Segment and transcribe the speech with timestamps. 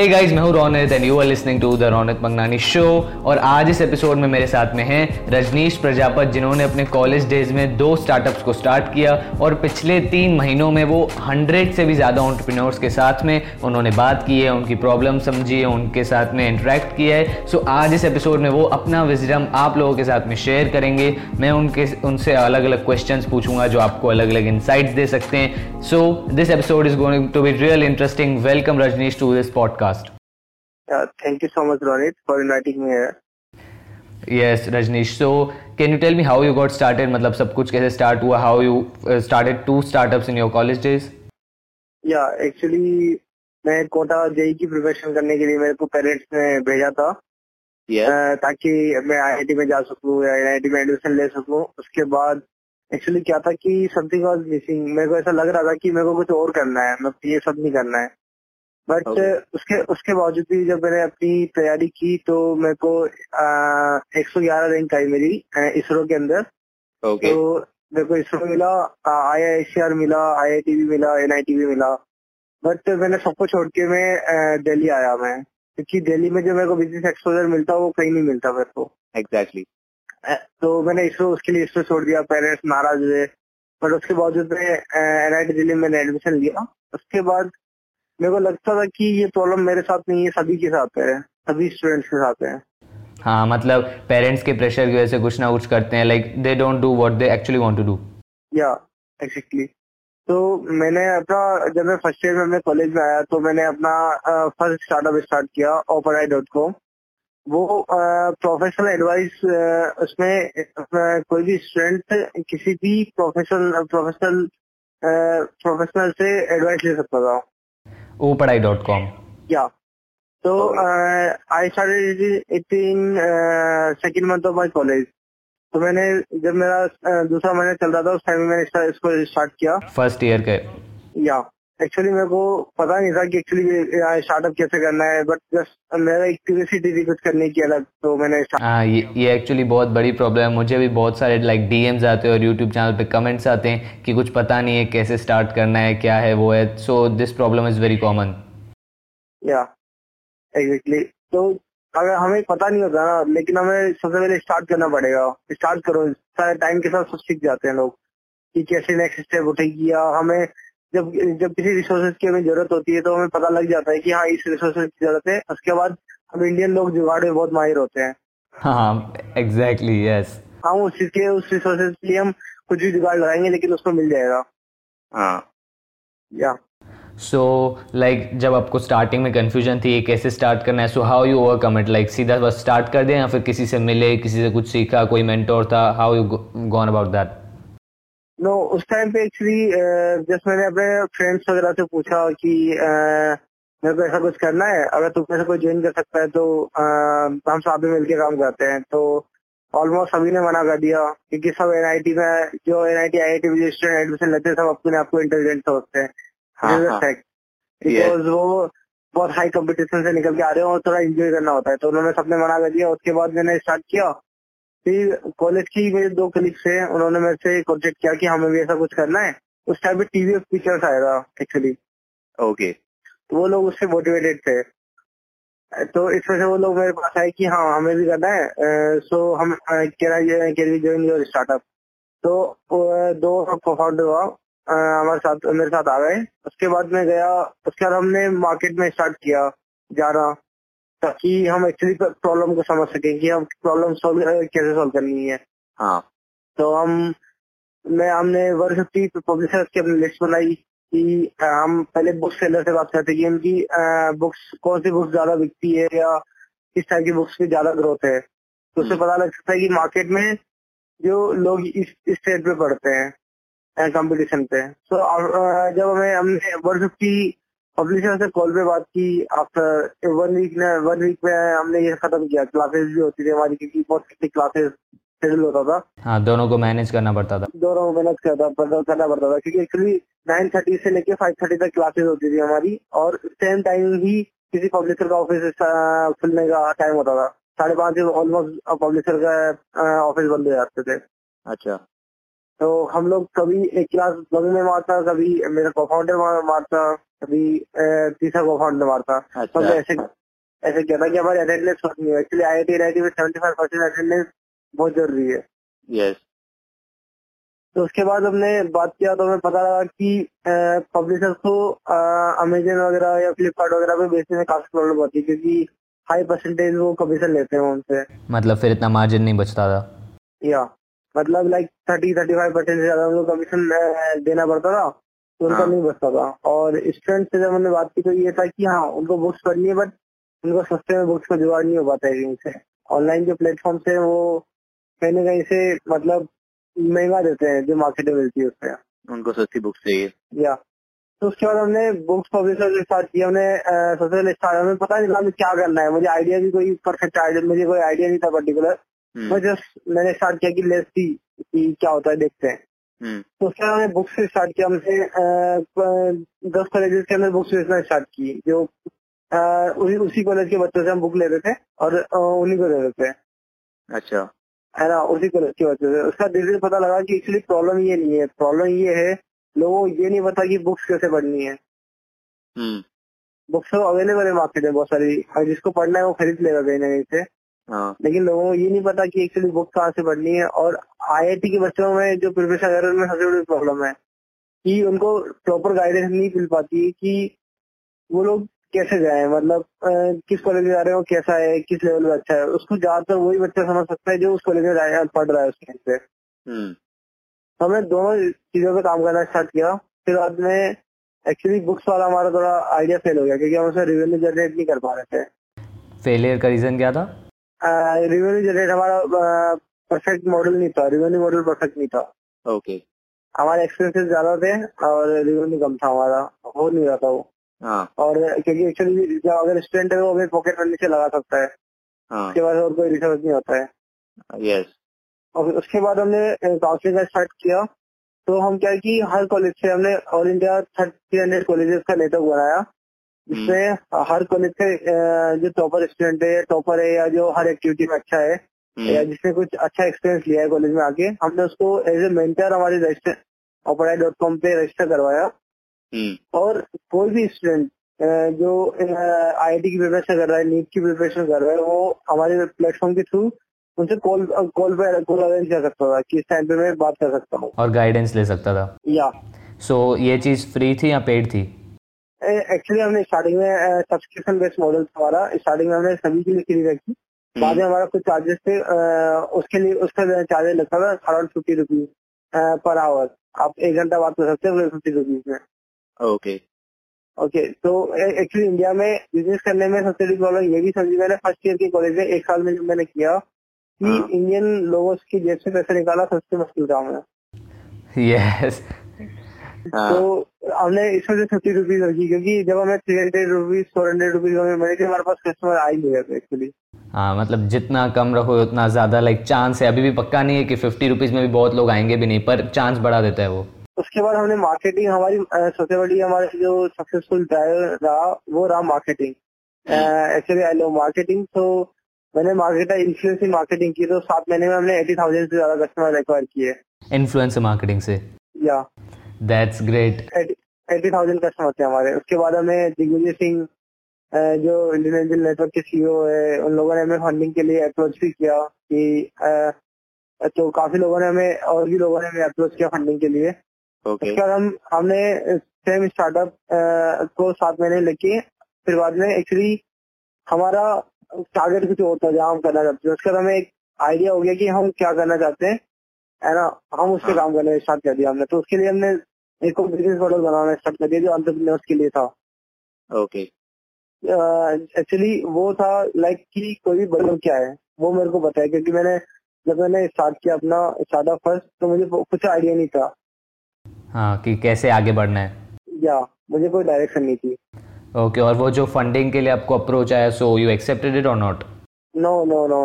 [0.00, 2.84] हे guys मैं हूँ Ronit and you are listening to the Ronit Mangnani show
[3.24, 7.52] और आज इस एपिसोड में मेरे साथ में हैं रजनीश प्रजापत, जिन्होंने अपने कॉलेज डेज़
[7.52, 11.94] में दो स्टार्टअप्स को स्टार्ट किया और पिछले तीन महीनों में वो हंड्रेड से भी
[11.94, 16.32] ज़्यादा ऑन्टरप्रिन्योर्स के साथ में उन्होंने बात की है, उनकी प्रॉब्लम समझी है, उनके साथ
[16.34, 17.46] में इंटरेक्ट किया है.
[17.46, 21.14] सो आज इस एपिसोड में वो अपना विजडम आप लोगों के साथ में शेयर करेंगे.
[21.40, 25.80] मैं उनके, उनसे अलग अलग क्वेश्चन पूछूँगा जो आपको अलग अलग इंसाइट्स दे सकते हैं.
[25.82, 30.10] So this episode is going to be real interesting welcome Rajneesh to this podcast podcast.
[30.88, 33.22] Uh, thank you so much, Ronit, for inviting me here.
[34.28, 35.16] Yes, Rajnish.
[35.16, 37.08] So, can you tell me how you got started?
[37.08, 38.38] मतलब सब कुछ कैसे start हुआ?
[38.38, 41.10] How you uh, started two startups in your college days?
[42.04, 43.18] Yeah, actually
[43.66, 47.08] मैं Kota JEE की preparation करने के लिए मेरे को पेरेंट्स ने भेजा था
[47.88, 48.06] yeah.
[48.12, 48.70] uh, ताकि
[49.06, 52.40] मैं आईआईटी में जा सकूँ या आईआईटी में एडमिशन ले सकूँ उसके बाद
[52.94, 56.04] एक्चुअली क्या था कि समथिंग वाज मिसिंग मेरे को ऐसा लग रहा था कि मेरे
[56.04, 58.08] को कुछ और करना है मैं ये सब नहीं करना है
[58.88, 59.30] बट okay.
[59.54, 62.92] उसके उसके बावजूद भी जब मैंने अपनी तैयारी की तो मेरे को
[64.20, 65.32] एक सौ ग्यारह रैंक आई मेरी
[65.80, 66.42] इसरो के अंदर
[67.02, 67.32] okay.
[67.32, 67.58] तो
[67.92, 68.70] मेरे को इसरो मिला
[69.08, 71.94] आई आई सी आर मिला आई आई टी भी मिला एन आई टी भी मिला
[72.62, 76.76] बट मैंने सबको छोड़ के मैं दिल्ली आया मैं क्योंकि दिल्ली में जो मेरे को
[76.76, 80.50] बिज़नेस एक्सपोजर मिलता वो कहीं नहीं मिलता मेरे को एग्जैक्टली exactly.
[80.60, 83.24] तो मैंने इसरो उसके लिए इसरो छोड़ दिया पेरेंट्स नाराज़ हुए
[83.82, 84.68] बट उसके बावजूद मैं
[85.00, 87.50] एन आई टी दिल्ली में मैंने एडमिशन लिया उसके बाद
[88.20, 91.20] मेरे को लगता था कि ये प्रॉब्लम मेरे साथ नहीं है सभी के साथ है
[91.20, 92.60] सभी स्टूडेंट्स के साथ है।
[93.22, 96.54] हाँ मतलब पेरेंट्स के प्रेशर की वजह से कुछ ना कुछ करते हैं like they
[96.54, 97.98] don't do what they actually want to do
[98.52, 98.68] या
[99.20, 99.64] एक्जेक्टली
[100.28, 100.36] तो
[100.72, 103.92] मैंने अपना जब मैं फ़र्स्ट ईयर में अपने कॉलेज में आया तो मैंने अपना
[104.48, 106.74] फ़र्स्ट स्टार्टअप स्टार्ट किया ओपन डॉट कॉम
[107.46, 109.44] वो प्रोफेशनल एडवाइस
[110.02, 110.50] उसमें
[110.94, 114.48] कोई भी स्टूडेंट किसी भी प्रोफेशनल प्रोफेशनल
[115.04, 117.38] प्रोफेशनल से एडवाइस ले सकता था।
[118.20, 119.08] opadai.com.
[119.48, 119.68] Yeah.
[120.44, 125.08] So uh, I started it in uh, second month of my college.
[125.74, 126.04] तो मैंने
[126.44, 130.22] जब मेरा uh, दूसरा महीना चल रहा था उस टाइम मैंने इसको स्टार्ट किया फ़र्स्ट
[130.24, 130.56] ईयर के
[131.26, 131.38] या
[131.80, 132.40] एक्चुअली मेरे को
[132.78, 137.04] पता नहीं था कि एक्चुअली स्टार्टअप कैसे करना है बट जस्ट मेरा एक क्यूरियोसिटी थी
[137.04, 140.88] कुछ करने की अलग तो मैंने हाँ ये एक्चुअली बहुत बड़ी प्रॉब्लम है। मुझे भी
[140.98, 144.30] बहुत सारे लाइक डीएम्स आते हैं और यूट्यूब चैनल पे कमेंट्स आते हैं कि कुछ
[144.34, 147.80] पता नहीं है कैसे स्टार्ट करना है क्या है वो है। So this problem is
[147.80, 148.34] very common
[149.42, 149.62] या
[150.54, 151.02] एग्जैक्टली
[151.32, 151.48] तो
[151.94, 156.06] अगर हमें पता नहीं होता ना लेकिन हमें सबसे पहले स्टार्ट करना पड़ेगा। स्टार्ट करो
[156.12, 157.96] सारे टाइम के साथ सब सीख जाते हैं लोग
[158.54, 160.46] कि कैसे नेक्स्ट स्टेप उठेगी या हमें
[160.92, 163.98] जब जब किसी रिसोर्सेज की हमें ज़रूरत होती है तो हमें पता लग जाता है
[163.98, 165.96] कि हाँ इस रिसोर्सेज की ज़रूरत है। उसके बाद
[166.34, 168.14] हम इंडियन लोग जुगाड़ में बहुत माहिर होते हैं।
[168.54, 172.32] हाँ एग्जैक्टली यस हाँ उस चीज़ के उस रिसोर्सेज के लिए हम
[172.68, 174.42] कुछ भी जुगाड़ लगाएँगे लेकिन उसको मिल जाएगा।
[175.12, 175.52] हाँ।
[176.32, 176.56] या।
[177.20, 177.40] सो
[177.94, 181.78] लाइक जब आपको स्टार्टिंग में कंफ्यूजन थी कैसे स्टार्ट करना है so how you overcome
[181.78, 184.68] it like सीधा बस स्टार्ट कर दें या फिर किसी से मिले किसी से कुछ
[184.68, 185.90] सीखा कोई मेंटोर था?
[185.92, 187.38] How you gone about that
[188.40, 189.70] no उस टाइम पे एक्चुअली
[190.28, 190.84] जस्ट मैंने अपने
[191.16, 192.52] फ्रेंड्स वगैरह से पूछा कि
[193.82, 194.84] मेरे को ऐसा कुछ करना है?
[194.88, 196.44] अगर तुम ऐसा कोई ज्वाइन कर सकता है तो
[196.76, 196.82] आ,
[197.52, 199.00] हम साथ में मिलकर काम करते हैं। तो
[199.74, 203.48] ऑलमोस्ट सभी ने मना कर दिया क्योंकि सब एनआईटी में जो एन आई एनआईटी आईआईटी
[203.48, 206.08] में स्टूडेंट एडमिशन लेते हैं सब अपने आपको इंटेलिजेंट सोचते हैं।
[207.82, 208.70] बिकॉज़ वो
[209.14, 211.76] बहुत हाई कंपटीशन से निकल के आ रहे हो और थोड़ा एंजॉय करना होता है।
[211.76, 214.10] तो उन्होंने सबने मना कर दिया उसके बाद मैंने स्टार्ट किया।
[214.86, 218.60] फिर कॉलेज की मेरे दो कलीग्स है उन्होंने मेरे से कॉन्टेक्ट किया कि हमें भी
[218.60, 219.34] ऐसा कुछ करना है।
[219.66, 221.72] उस टाइम पे टीवी पिक्चर्स आया था एक्चुअली
[222.38, 224.62] ओके तो वो लोग उससे मोटिवेटेड थे।
[225.72, 229.00] तो इस वजह से वो लोग मेरे पास आए कि हाँ हमें भी करना है।
[229.00, 231.60] सो हम ज्वाइन योर स्टार्टअप
[232.24, 232.32] तो
[233.20, 234.22] दो को फाउंडर हुआ
[234.66, 237.30] हमारे साथ मेरे साथ आ गए। उसके बाद मैं गया
[237.66, 239.48] उसके बाद हमने मार्केट में स्टार्ट किया
[239.90, 240.24] जाना।
[241.02, 245.38] ताकि हम एक्चुअली प्रॉब्लम को समझ सकें कि हम प्रॉब्लम सॉल्व कैसे सॉल्व करनी है।
[245.78, 246.00] हाँ।
[246.58, 247.12] तो हम
[247.84, 250.54] मैं हमने वन फिफ्टी पब्लिशर्स की अपनी लिस्ट बनाई
[250.92, 253.54] कि हम पहले बुक सेलर से बात करते कि उनकी
[254.18, 256.16] बुक्स कौन सी बुक्स ज़्यादा बिकती है या
[256.76, 259.58] किस टाइप की बुक्स की ज़्यादा ग्रोथ है। तो उससे हम्म। पता लग सकता है
[259.60, 260.34] कि मार्केट में
[261.00, 264.96] जो लोग इस स्टेट पे पढ़ते हैं कंपटीशन पे। तो
[265.76, 267.12] जब हमें हमने वन फिफ्टी
[267.78, 271.94] पब्लिशर से कॉल पे बात की आफ्टर वन वीक में वन वीक में हमने ये
[272.02, 274.70] खत्म किया। क्लासेस भी होती थी हमारी क्योंकि बहुत कितनी क्लासेस
[275.22, 279.06] शेड्यूल होता था। हाँ दोनों को मैनेज करना पड़ता था। दोनों को मैनेज करता करना
[279.06, 279.94] पड़ता था क्योंकि एक्चुअली
[280.28, 284.22] नाइन थर्टी से लेके फाइव थर्टी तक क्लासेस होती थी हमारी और सेम टाइम ही
[284.54, 285.52] किसी पब्लिशर का ऑफ़िस
[286.20, 287.26] खुलने का टाइम होता था।
[287.60, 291.00] साढ़े पाँच ऑलमोस्ट पब्लिशर का ऑफ़िस बंद हो जाते थे।
[291.46, 291.78] अच्छा।
[292.60, 296.16] तो हम लोग कभी एक क्लास बंग में मारता कभी मेरा कोफाउंडर
[296.46, 297.42] मारता कभी
[298.20, 299.94] तीसरा कोफाउंडर मारता। अच्छा। तो ऐसे
[300.62, 303.82] ऐसे कहता कि हमारी अटेंडेंस नहीं है एक्चुअली आई आई टी में सेवेंटी फाइव परसेंट
[303.82, 304.26] अटेंडेंस
[304.74, 305.38] बहुत ज़रूरी है।
[305.88, 306.16] यस
[307.76, 310.28] तो उसके बाद हमने बात किया तो हमें पता लगा कि
[310.94, 311.52] पब्लिशर्स को
[312.42, 315.66] अमेजन वगैरह या फ्लिपकार्ट वगैरह पे बेचने में काफ़ी प्रॉब्लम होती है क्योंकि
[316.08, 319.80] हाई परसेंटेज वो कमीशन लेते हैं उनसे। मतलब फिर इतना मार्जिन नहीं बचता था?
[320.44, 320.62] या
[321.14, 323.68] मतलब like thirty thirty five percent से ज़्यादा उनको कमीशन
[324.24, 327.90] देना पड़ता था तो उनका हाँ। नहीं बचता था। और स्टूडेंट से जब हमने बात
[327.96, 329.92] की तो ये था कि हाँ उनको बुक्स पढ़नी है बट
[330.44, 332.52] उनको सस्ते में बुक्स का जुगाड़ नहीं हो पाता है कहीं से।
[332.90, 334.16] ऑनलाइन जो प्लेटफॉर्म से वो
[335.02, 335.60] कहीं ना कहीं से
[335.90, 336.28] मतलब
[336.76, 338.74] महँगा देते हैं जो मार्केट में मिलती है उससे
[339.08, 340.10] उनको सस्ती बुक्स चाहिए।
[340.42, 340.54] या।
[341.22, 345.18] तो उसके बाद हमने बुक्स पब्लिशर स्टार्ट किया हमने सोशल स्टार्ट हमें पता नहीं था
[345.18, 348.30] हमें क्या करना है। मुझे आइडिया भी कोई परफेक्ट आइडिया मुझे कोई आइडिया नहीं था
[348.30, 348.78] पर्टिकुलर
[349.14, 351.12] मैं जस्ट मैंने स्टार्ट किया कि लेट्स सी
[351.42, 352.58] कि क्या होता है देखते हैं।
[353.00, 354.98] हम्म। तो उसके बाद हमने बुक्स से स्टार्ट किया हमसे
[356.50, 358.62] दस कॉलेजेस के अंदर बुक्स बेचना स्टार्ट की जो
[359.84, 363.08] उसी उसी कॉलेज के बच्चों से हम बुक लेते थे और उन्हीं को दे देते
[363.88, 364.20] अच्छा।
[364.74, 365.00] है ना?
[365.02, 368.18] उसी कॉलेज के बच्चों से। उसका धीरे धीरे पता लगा कि एक्चुअली प्रॉब्लम ये नहीं
[368.18, 369.12] है। प्रॉब्लम ये है
[369.56, 371.56] लोगों को ये नहीं पता कि बुक्स कैसे पढ़नी है।
[373.48, 375.16] बुक्स तो अवेलेबल है मार्केट में बहुत सारी
[375.46, 377.22] जिसको पढ़ना है वो खरीद लेगा कहीं ना कहीं से।
[377.70, 380.78] हाँ। लेकिन लोगों को ये नहीं पता कि एक्चुअली बुक कहाँ से पढ़नी है और
[381.10, 383.92] आईआईटी के बच्चों में जो प्रिपरेशन कर रहे हैं उनमें सबसे बड़ी प्रॉब्लम है
[384.64, 387.36] कि उनको प्रॉपर गाइडेंस नहीं मिल पाती है कि
[388.10, 389.64] वो लोग कैसे जाए मतलब
[390.28, 393.14] किस कॉलेज में जा रहे हो कैसा है किस लेवल में अच्छा है। उसको ज़्यादातर
[393.14, 396.72] वही बच्चा समझ सकता है जो उस कॉलेज में पढ़ रहा है उसके से हम्म।
[396.72, 400.76] तो हमने दोनों चीज़ों पे काम करना स्टार्ट किया। फिर बाद में
[401.26, 404.66] एक्चुअली बुक्स वाला हमारा थोड़ा आइडिया फेल हो गया क्योंकि हम उसमें रिवेन्यू जनरेट नहीं
[404.66, 405.24] कर पा रहे थे।
[406.04, 407.04] फेलियर का रीजन क्या था?
[407.60, 409.54] रिवेन्यू जनरेट हमारा
[409.90, 410.86] परफेक्ट मॉडल नहीं था.
[410.88, 412.00] रिवेन्यू मॉडल परफेक्ट नहीं था.
[412.46, 412.86] Okay okay.
[413.34, 414.52] हमारे एक्सपेंसेस ज़्यादा थे
[414.86, 416.20] और रिवेन्यू कम था हमारा.
[416.56, 417.30] हो नहीं रहा था वो.
[417.60, 417.92] हाँ.
[417.98, 421.48] और क्योंकि एक्चुअली जब अगर स्टूडेंट है वो अपने पॉकेट मनी से लगा सकता है.
[422.10, 422.28] हाँ.
[422.28, 423.68] उसके बाद और कोई रिसर्च नहीं होता है.
[424.40, 424.66] यस
[425.34, 427.64] और उसके बाद हमने काउंसलिंग का स्टार्ट किया.
[428.28, 432.24] तो हम क्या कि हर कॉलेज से हमने all India thirty hundred colleges का नेटवर्क
[432.24, 432.58] बनाया
[433.28, 434.76] जिसमें हम्म। हर कॉलेज से
[435.40, 439.02] जो टॉपर स्टूडेंट है टॉपर है या जो हर एक्टिविटी में अच्छा है हम्म। या
[439.04, 442.78] जिसने कुछ अच्छा एक्सपीरियंस लिया है कॉलेज में आके हमने उसको एज ए मेंटर हमारे
[442.78, 443.16] रजिस्टर
[443.66, 445.24] ऑपराई डॉट कॉम पे रजिस्टर करवाया
[445.92, 447.70] हम्म। और कोई भी स्टूडेंट
[448.34, 448.52] जो
[449.40, 452.94] आई की प्रिपरेशन कर रहा है नीट की प्रिपरेशन कर रहा है वो हमारे प्लेटफॉर्म
[452.94, 453.30] के थ्रू
[453.78, 454.26] उनसे कॉल
[454.56, 457.38] कॉल पे कॉल अरेंज कर सकता था कि इस टाइम पे मैं बात कर सकता
[457.38, 459.10] हूँ और गाइडेंस ले सकता था या
[459.60, 461.42] सो so, ये चीज़ फ्री थी या पेड थी
[462.22, 466.62] एक्चुअली हमने स्टार्टिंग में सब्सक्रिप्शन बेस्ड मॉडल हमारा स्टार्टिंग में हमने सभी के लिए फ्री
[466.64, 466.92] रखी।
[467.36, 468.58] बाद में हमारा कुछ चार्जेस थे
[469.38, 471.86] उसके लिए उसका चार्जेस लगता था around fifty rupees
[472.64, 473.08] per hour
[473.40, 475.38] आप एक घंटा बात कर सकते हैं फिफ्टी रुपीज़ में।
[476.00, 476.34] ओके
[477.18, 481.16] ओके तो एक्चुअली इंडिया में बिज़नेस करने में सबसे बड़ी प्रॉब्लम ये भी समझी मैंने।
[481.16, 484.94] फ़र्स्ट ईयर के कॉलेज में एक साल में जब मैंने किया कि इंडियन हाँ। लोगों
[485.10, 487.02] की जेब से पैसे निकालना सबसे मुश्किल काम है।
[488.06, 488.62] यस।
[489.68, 494.12] तो हमने इसमें से फिफ्टी रुपीज़ रखी क्योंकि जब हमें three hundred rupees four hundred
[494.12, 496.50] rupees मैंने कि हमारे पास कस्टमर आ ही नहीं रहे एक्चुअली
[496.92, 500.44] हाँ मतलब जितना कम रखो उतना ज़्यादा लाइक चांस है। अभी भी पक्का नहीं है
[500.44, 503.30] कि फिफ्टी रुपीज़ में भी बहुत लोग आएँगे भी नहीं पर चांस बढ़ा देता है
[503.30, 503.46] वो।
[503.78, 509.14] उसके बाद हमने मार्केटिंग हमारी सबसे बड़ी हमारे जो सक्सेसफुल ड्राइवर रहा वो रहा marketing
[510.16, 511.44] actually I low marketing तो
[512.14, 515.98] मैंने मार्केटर इन्फ्लुएंस मार्केटिंग की तो सात महीने में हमने एटी थाउज़ेंड से ज़्यादा कस्टमर
[515.98, 516.54] एक्वायर किए।
[516.94, 518.00] इन्फ्लुएंस मार्केटिंग से?
[518.44, 518.64] या।
[519.20, 520.00] That's great
[520.68, 523.46] eighty thousand customer थे हमारे। उसके बाद हमें दिग्विजय सिंह
[524.42, 527.98] जो इंडियन एंजल नेटवर्क के सीईओ है उन लोगों ने हमें फंडिंग के लिए अप्रोच
[528.00, 529.10] भी किया कि
[530.30, 533.30] तो काफ़ी लोगों ने हमें और भी लोगों ने हमें अप्रोच किया फंडिंग के लिए।
[533.30, 534.08] Okay.
[534.08, 536.34] उसके बाद हम हमने सेम स्टार्टअप
[537.16, 539.60] को सात महीने लेके फिर बाद में एक्चुअली
[540.26, 540.64] हमारा
[541.34, 543.50] टारगेट कुछ और था जहाँ हम करना चाहते थे। उसके बाद हमें एक
[543.80, 545.58] आइडिया हो गया कि हम क्या करना चाहते हैं।
[546.22, 546.44] है ना?
[546.74, 548.92] हम उस पर हाँ। काम करने स्टार्ट कर दिया हमने। तो उसके लिए हमने
[549.42, 552.04] एक बिज़नेस मॉडल बनाना स्टार्ट कर दिया जो अंतरप्रेन्योर्स के लिए था।
[552.90, 553.20] ओके
[554.02, 558.48] एक्चुअली वो था लाइक कि कोई भी बदल क्या है वो मेरे को पता है
[558.48, 558.96] क्योंकि मैंने
[559.46, 562.92] जब मैंने स्टार्ट किया अपना स्टार्टअप फ़र्स्ट तो मुझे कुछ आइडिया नहीं था।
[563.92, 568.34] हाँ कि कैसे आगे बढ़ना है। या मुझे कोई डायरेक्शन नहीं थी। ओके okay, और
[568.34, 571.44] वो जो फंडिंग के लिए आपको अप्रोच आया सो यू एक्सेप्टेड इट और not
[571.94, 572.60] no no no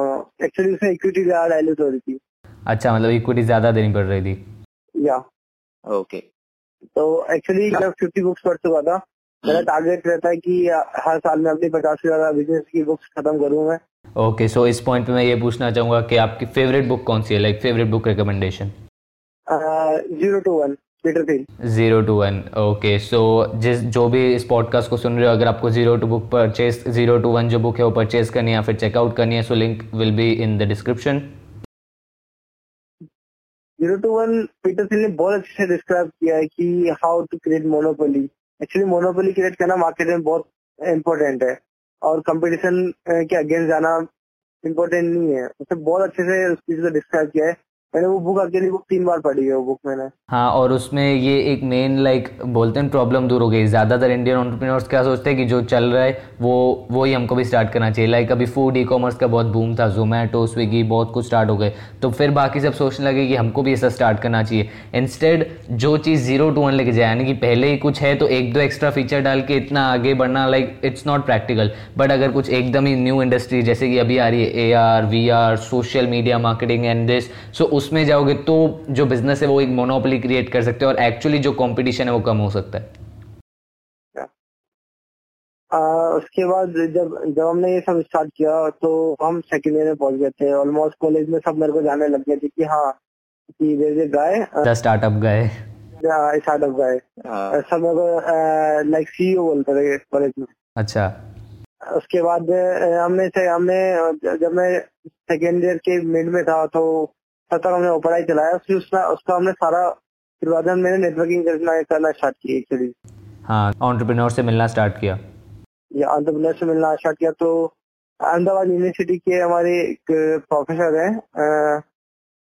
[0.46, 2.20] actually उसमें इक्विटी ज़्यादा डाइल्यूट हो रही थी।
[2.68, 5.24] अच्छा मतलब इक्विटी ज़्यादा देनी पड़ रही थी। या।
[5.84, 6.24] ओके
[6.96, 9.00] तो एक्चुअली जब फिफ्टी बुक्स पढ़ चुका था
[9.44, 10.68] मेरा टारगेट रहता है कि
[11.06, 13.78] हर साल में अपनी पचास से ज़्यादा बिज़नेस की बुक्स खत्म करूँ मैं।
[14.28, 17.34] ओके सो इस पॉइंट पे मैं ये पूछना चाहूँगा कि आपकी फेवरेट बुक कौन सी
[17.34, 17.40] है?
[17.40, 18.72] Like favourite book recommendation
[19.48, 20.76] zero to one
[21.66, 23.22] zero to one okay so
[23.56, 26.84] जिस जो भी इस पॉडकास्ट को सुन रहे हो अगर आपको zero to book purchase
[26.90, 29.44] zero to one जो बुक है वो परचेज करनी है या फिर चेकआउट करनी है
[29.44, 31.22] so link will be in the description
[33.86, 34.32] zero to one
[34.64, 38.24] Peter Singh ने बहुत अच्छे से डिस्क्राइब किया है कि how to create monopoly
[38.62, 40.48] actually monopoly create करना मार्केट में बहुत
[40.80, 41.58] इम्पोर्टेंट है
[42.02, 43.92] और कंपटीशन के अगेंस्ट जाना
[44.64, 47.56] इम्पोर्टेंट नहीं है। उसने बहुत अच्छे से उस चीज़ को डिस्क्राइब किया है।
[47.96, 51.14] मैंने वो बुक अकेली बुक तीन बार पढ़ी है वो बुक मैंने। हाँ और उसमें
[51.14, 55.30] ये एक मेन लाइक बोलते हैं प्रॉब्लम दूर हो गई। ज़्यादातर इंडियन ऑन्टरप्रीनर्स क्या सोचते
[55.30, 58.32] हैं कि जो चल रहा है, वो वो ही हमको भी स्टार्ट करना चाहिए। लाइक
[58.32, 61.72] अभी फ़ूड ई कॉमर्स का बहुत बूम था जोमेटो स्विगी बहुत कुछ स्टार्ट हो गए।
[62.02, 65.96] तो फिर बाकी सब सोचने लगे कि हमको भी ऐसा स्टार्ट करना चाहिए। इंस्टेड जो
[66.00, 68.60] चीज़ ज़ीरो टू वन लेके जाए, यानी कि पहले ही कुछ है तो एक दो
[68.60, 72.86] एक्स्ट्रा फीचर डाल के इतना आगे बढ़ना like it's not practical but अगर कुछ एकदम
[72.86, 76.40] ही न्यू इंडस्ट्री जैसे कि अभी आ रही है A R V R social media
[76.40, 78.54] marketing and this so उसमें जाओगे तो
[78.92, 82.14] जो बिज़नेस है वो एक मोनोपोली क्रिएट कर सकते हैं और एक्चुअली जो कंपटीशन है
[82.14, 83.04] वो कम हो सकता है।
[85.72, 85.80] आ,
[86.18, 88.52] उसके बाद जब जब हमने ये सब स्टार्ट किया
[88.82, 88.90] तो
[89.22, 92.24] हम सेकेंड ईयर में पहुँच गए थे। ऑलमोस्ट कॉलेज में सब मेरे को जाने लग
[92.30, 92.92] गए थे कि हाँ
[93.52, 97.00] कि देर गाय स्टार्टअप गाय स्टार्टअप गाय
[97.62, 101.06] सब मेरे को लाइक सीईओ बोलते थे कॉलेज में। अच्छा।
[101.96, 102.50] उसके बाद
[103.00, 103.78] हमने से हमने
[104.38, 104.70] जब मैं
[105.32, 106.84] सेकेंड ईयर के मिड में था तो
[107.52, 109.90] तब तक हमने पढ़ाई चलाया। फिर उसका उसका हमने सारा
[110.42, 112.92] फिर बाद मैंने नेटवर्किंग करना करना स्टार्ट की एक्चुअली
[113.46, 115.18] हाँ ऑन्टरप्रेन्योर से मिलना स्टार्ट किया।
[115.96, 117.50] या ऑन्टरप्रेन्योर से मिलना स्टार्ट किया तो
[118.20, 120.12] अहमदाबाद यूनिवर्सिटी के हमारे एक
[120.50, 121.82] प्रोफेसर हैं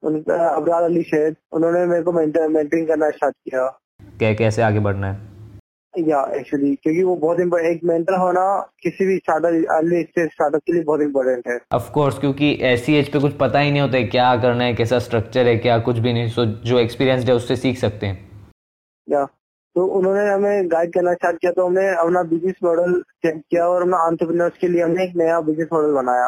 [0.02, 3.66] उनका अबरार अली शेख उन्होंने मेरे को मेंटरिंग करना स्टार्ट किया।
[4.18, 5.29] क्या कैसे आगे बढ़ना है?
[6.02, 8.44] या एक्चुअली क्योंकि वो बहुत एक मेंटर होना
[8.82, 12.94] किसी भी स्टार्टअप अर्ली स्टेज स्टार्टअप के लिए बहुत इंपॉर्टेंट है। ऑफ़ कोर्स क्योंकि ऐसी
[12.96, 15.78] एज पे कुछ पता ही नहीं होता है क्या करना है कैसा स्ट्रक्चर है क्या
[15.80, 18.18] कुछ भी नहीं। सो जो एक्सपीरियंस है उससे सीख सकते हैं।
[19.08, 19.24] या
[19.76, 23.82] तो उन्होंने हमें गाइड करना स्टार्ट किया तो हमने अपना बिज़नेस मॉडल चेक किया और
[23.82, 26.26] हमने आंट्रप्रनर्स के लिए हमने एक नया बिज़नेस मॉडल बनाया।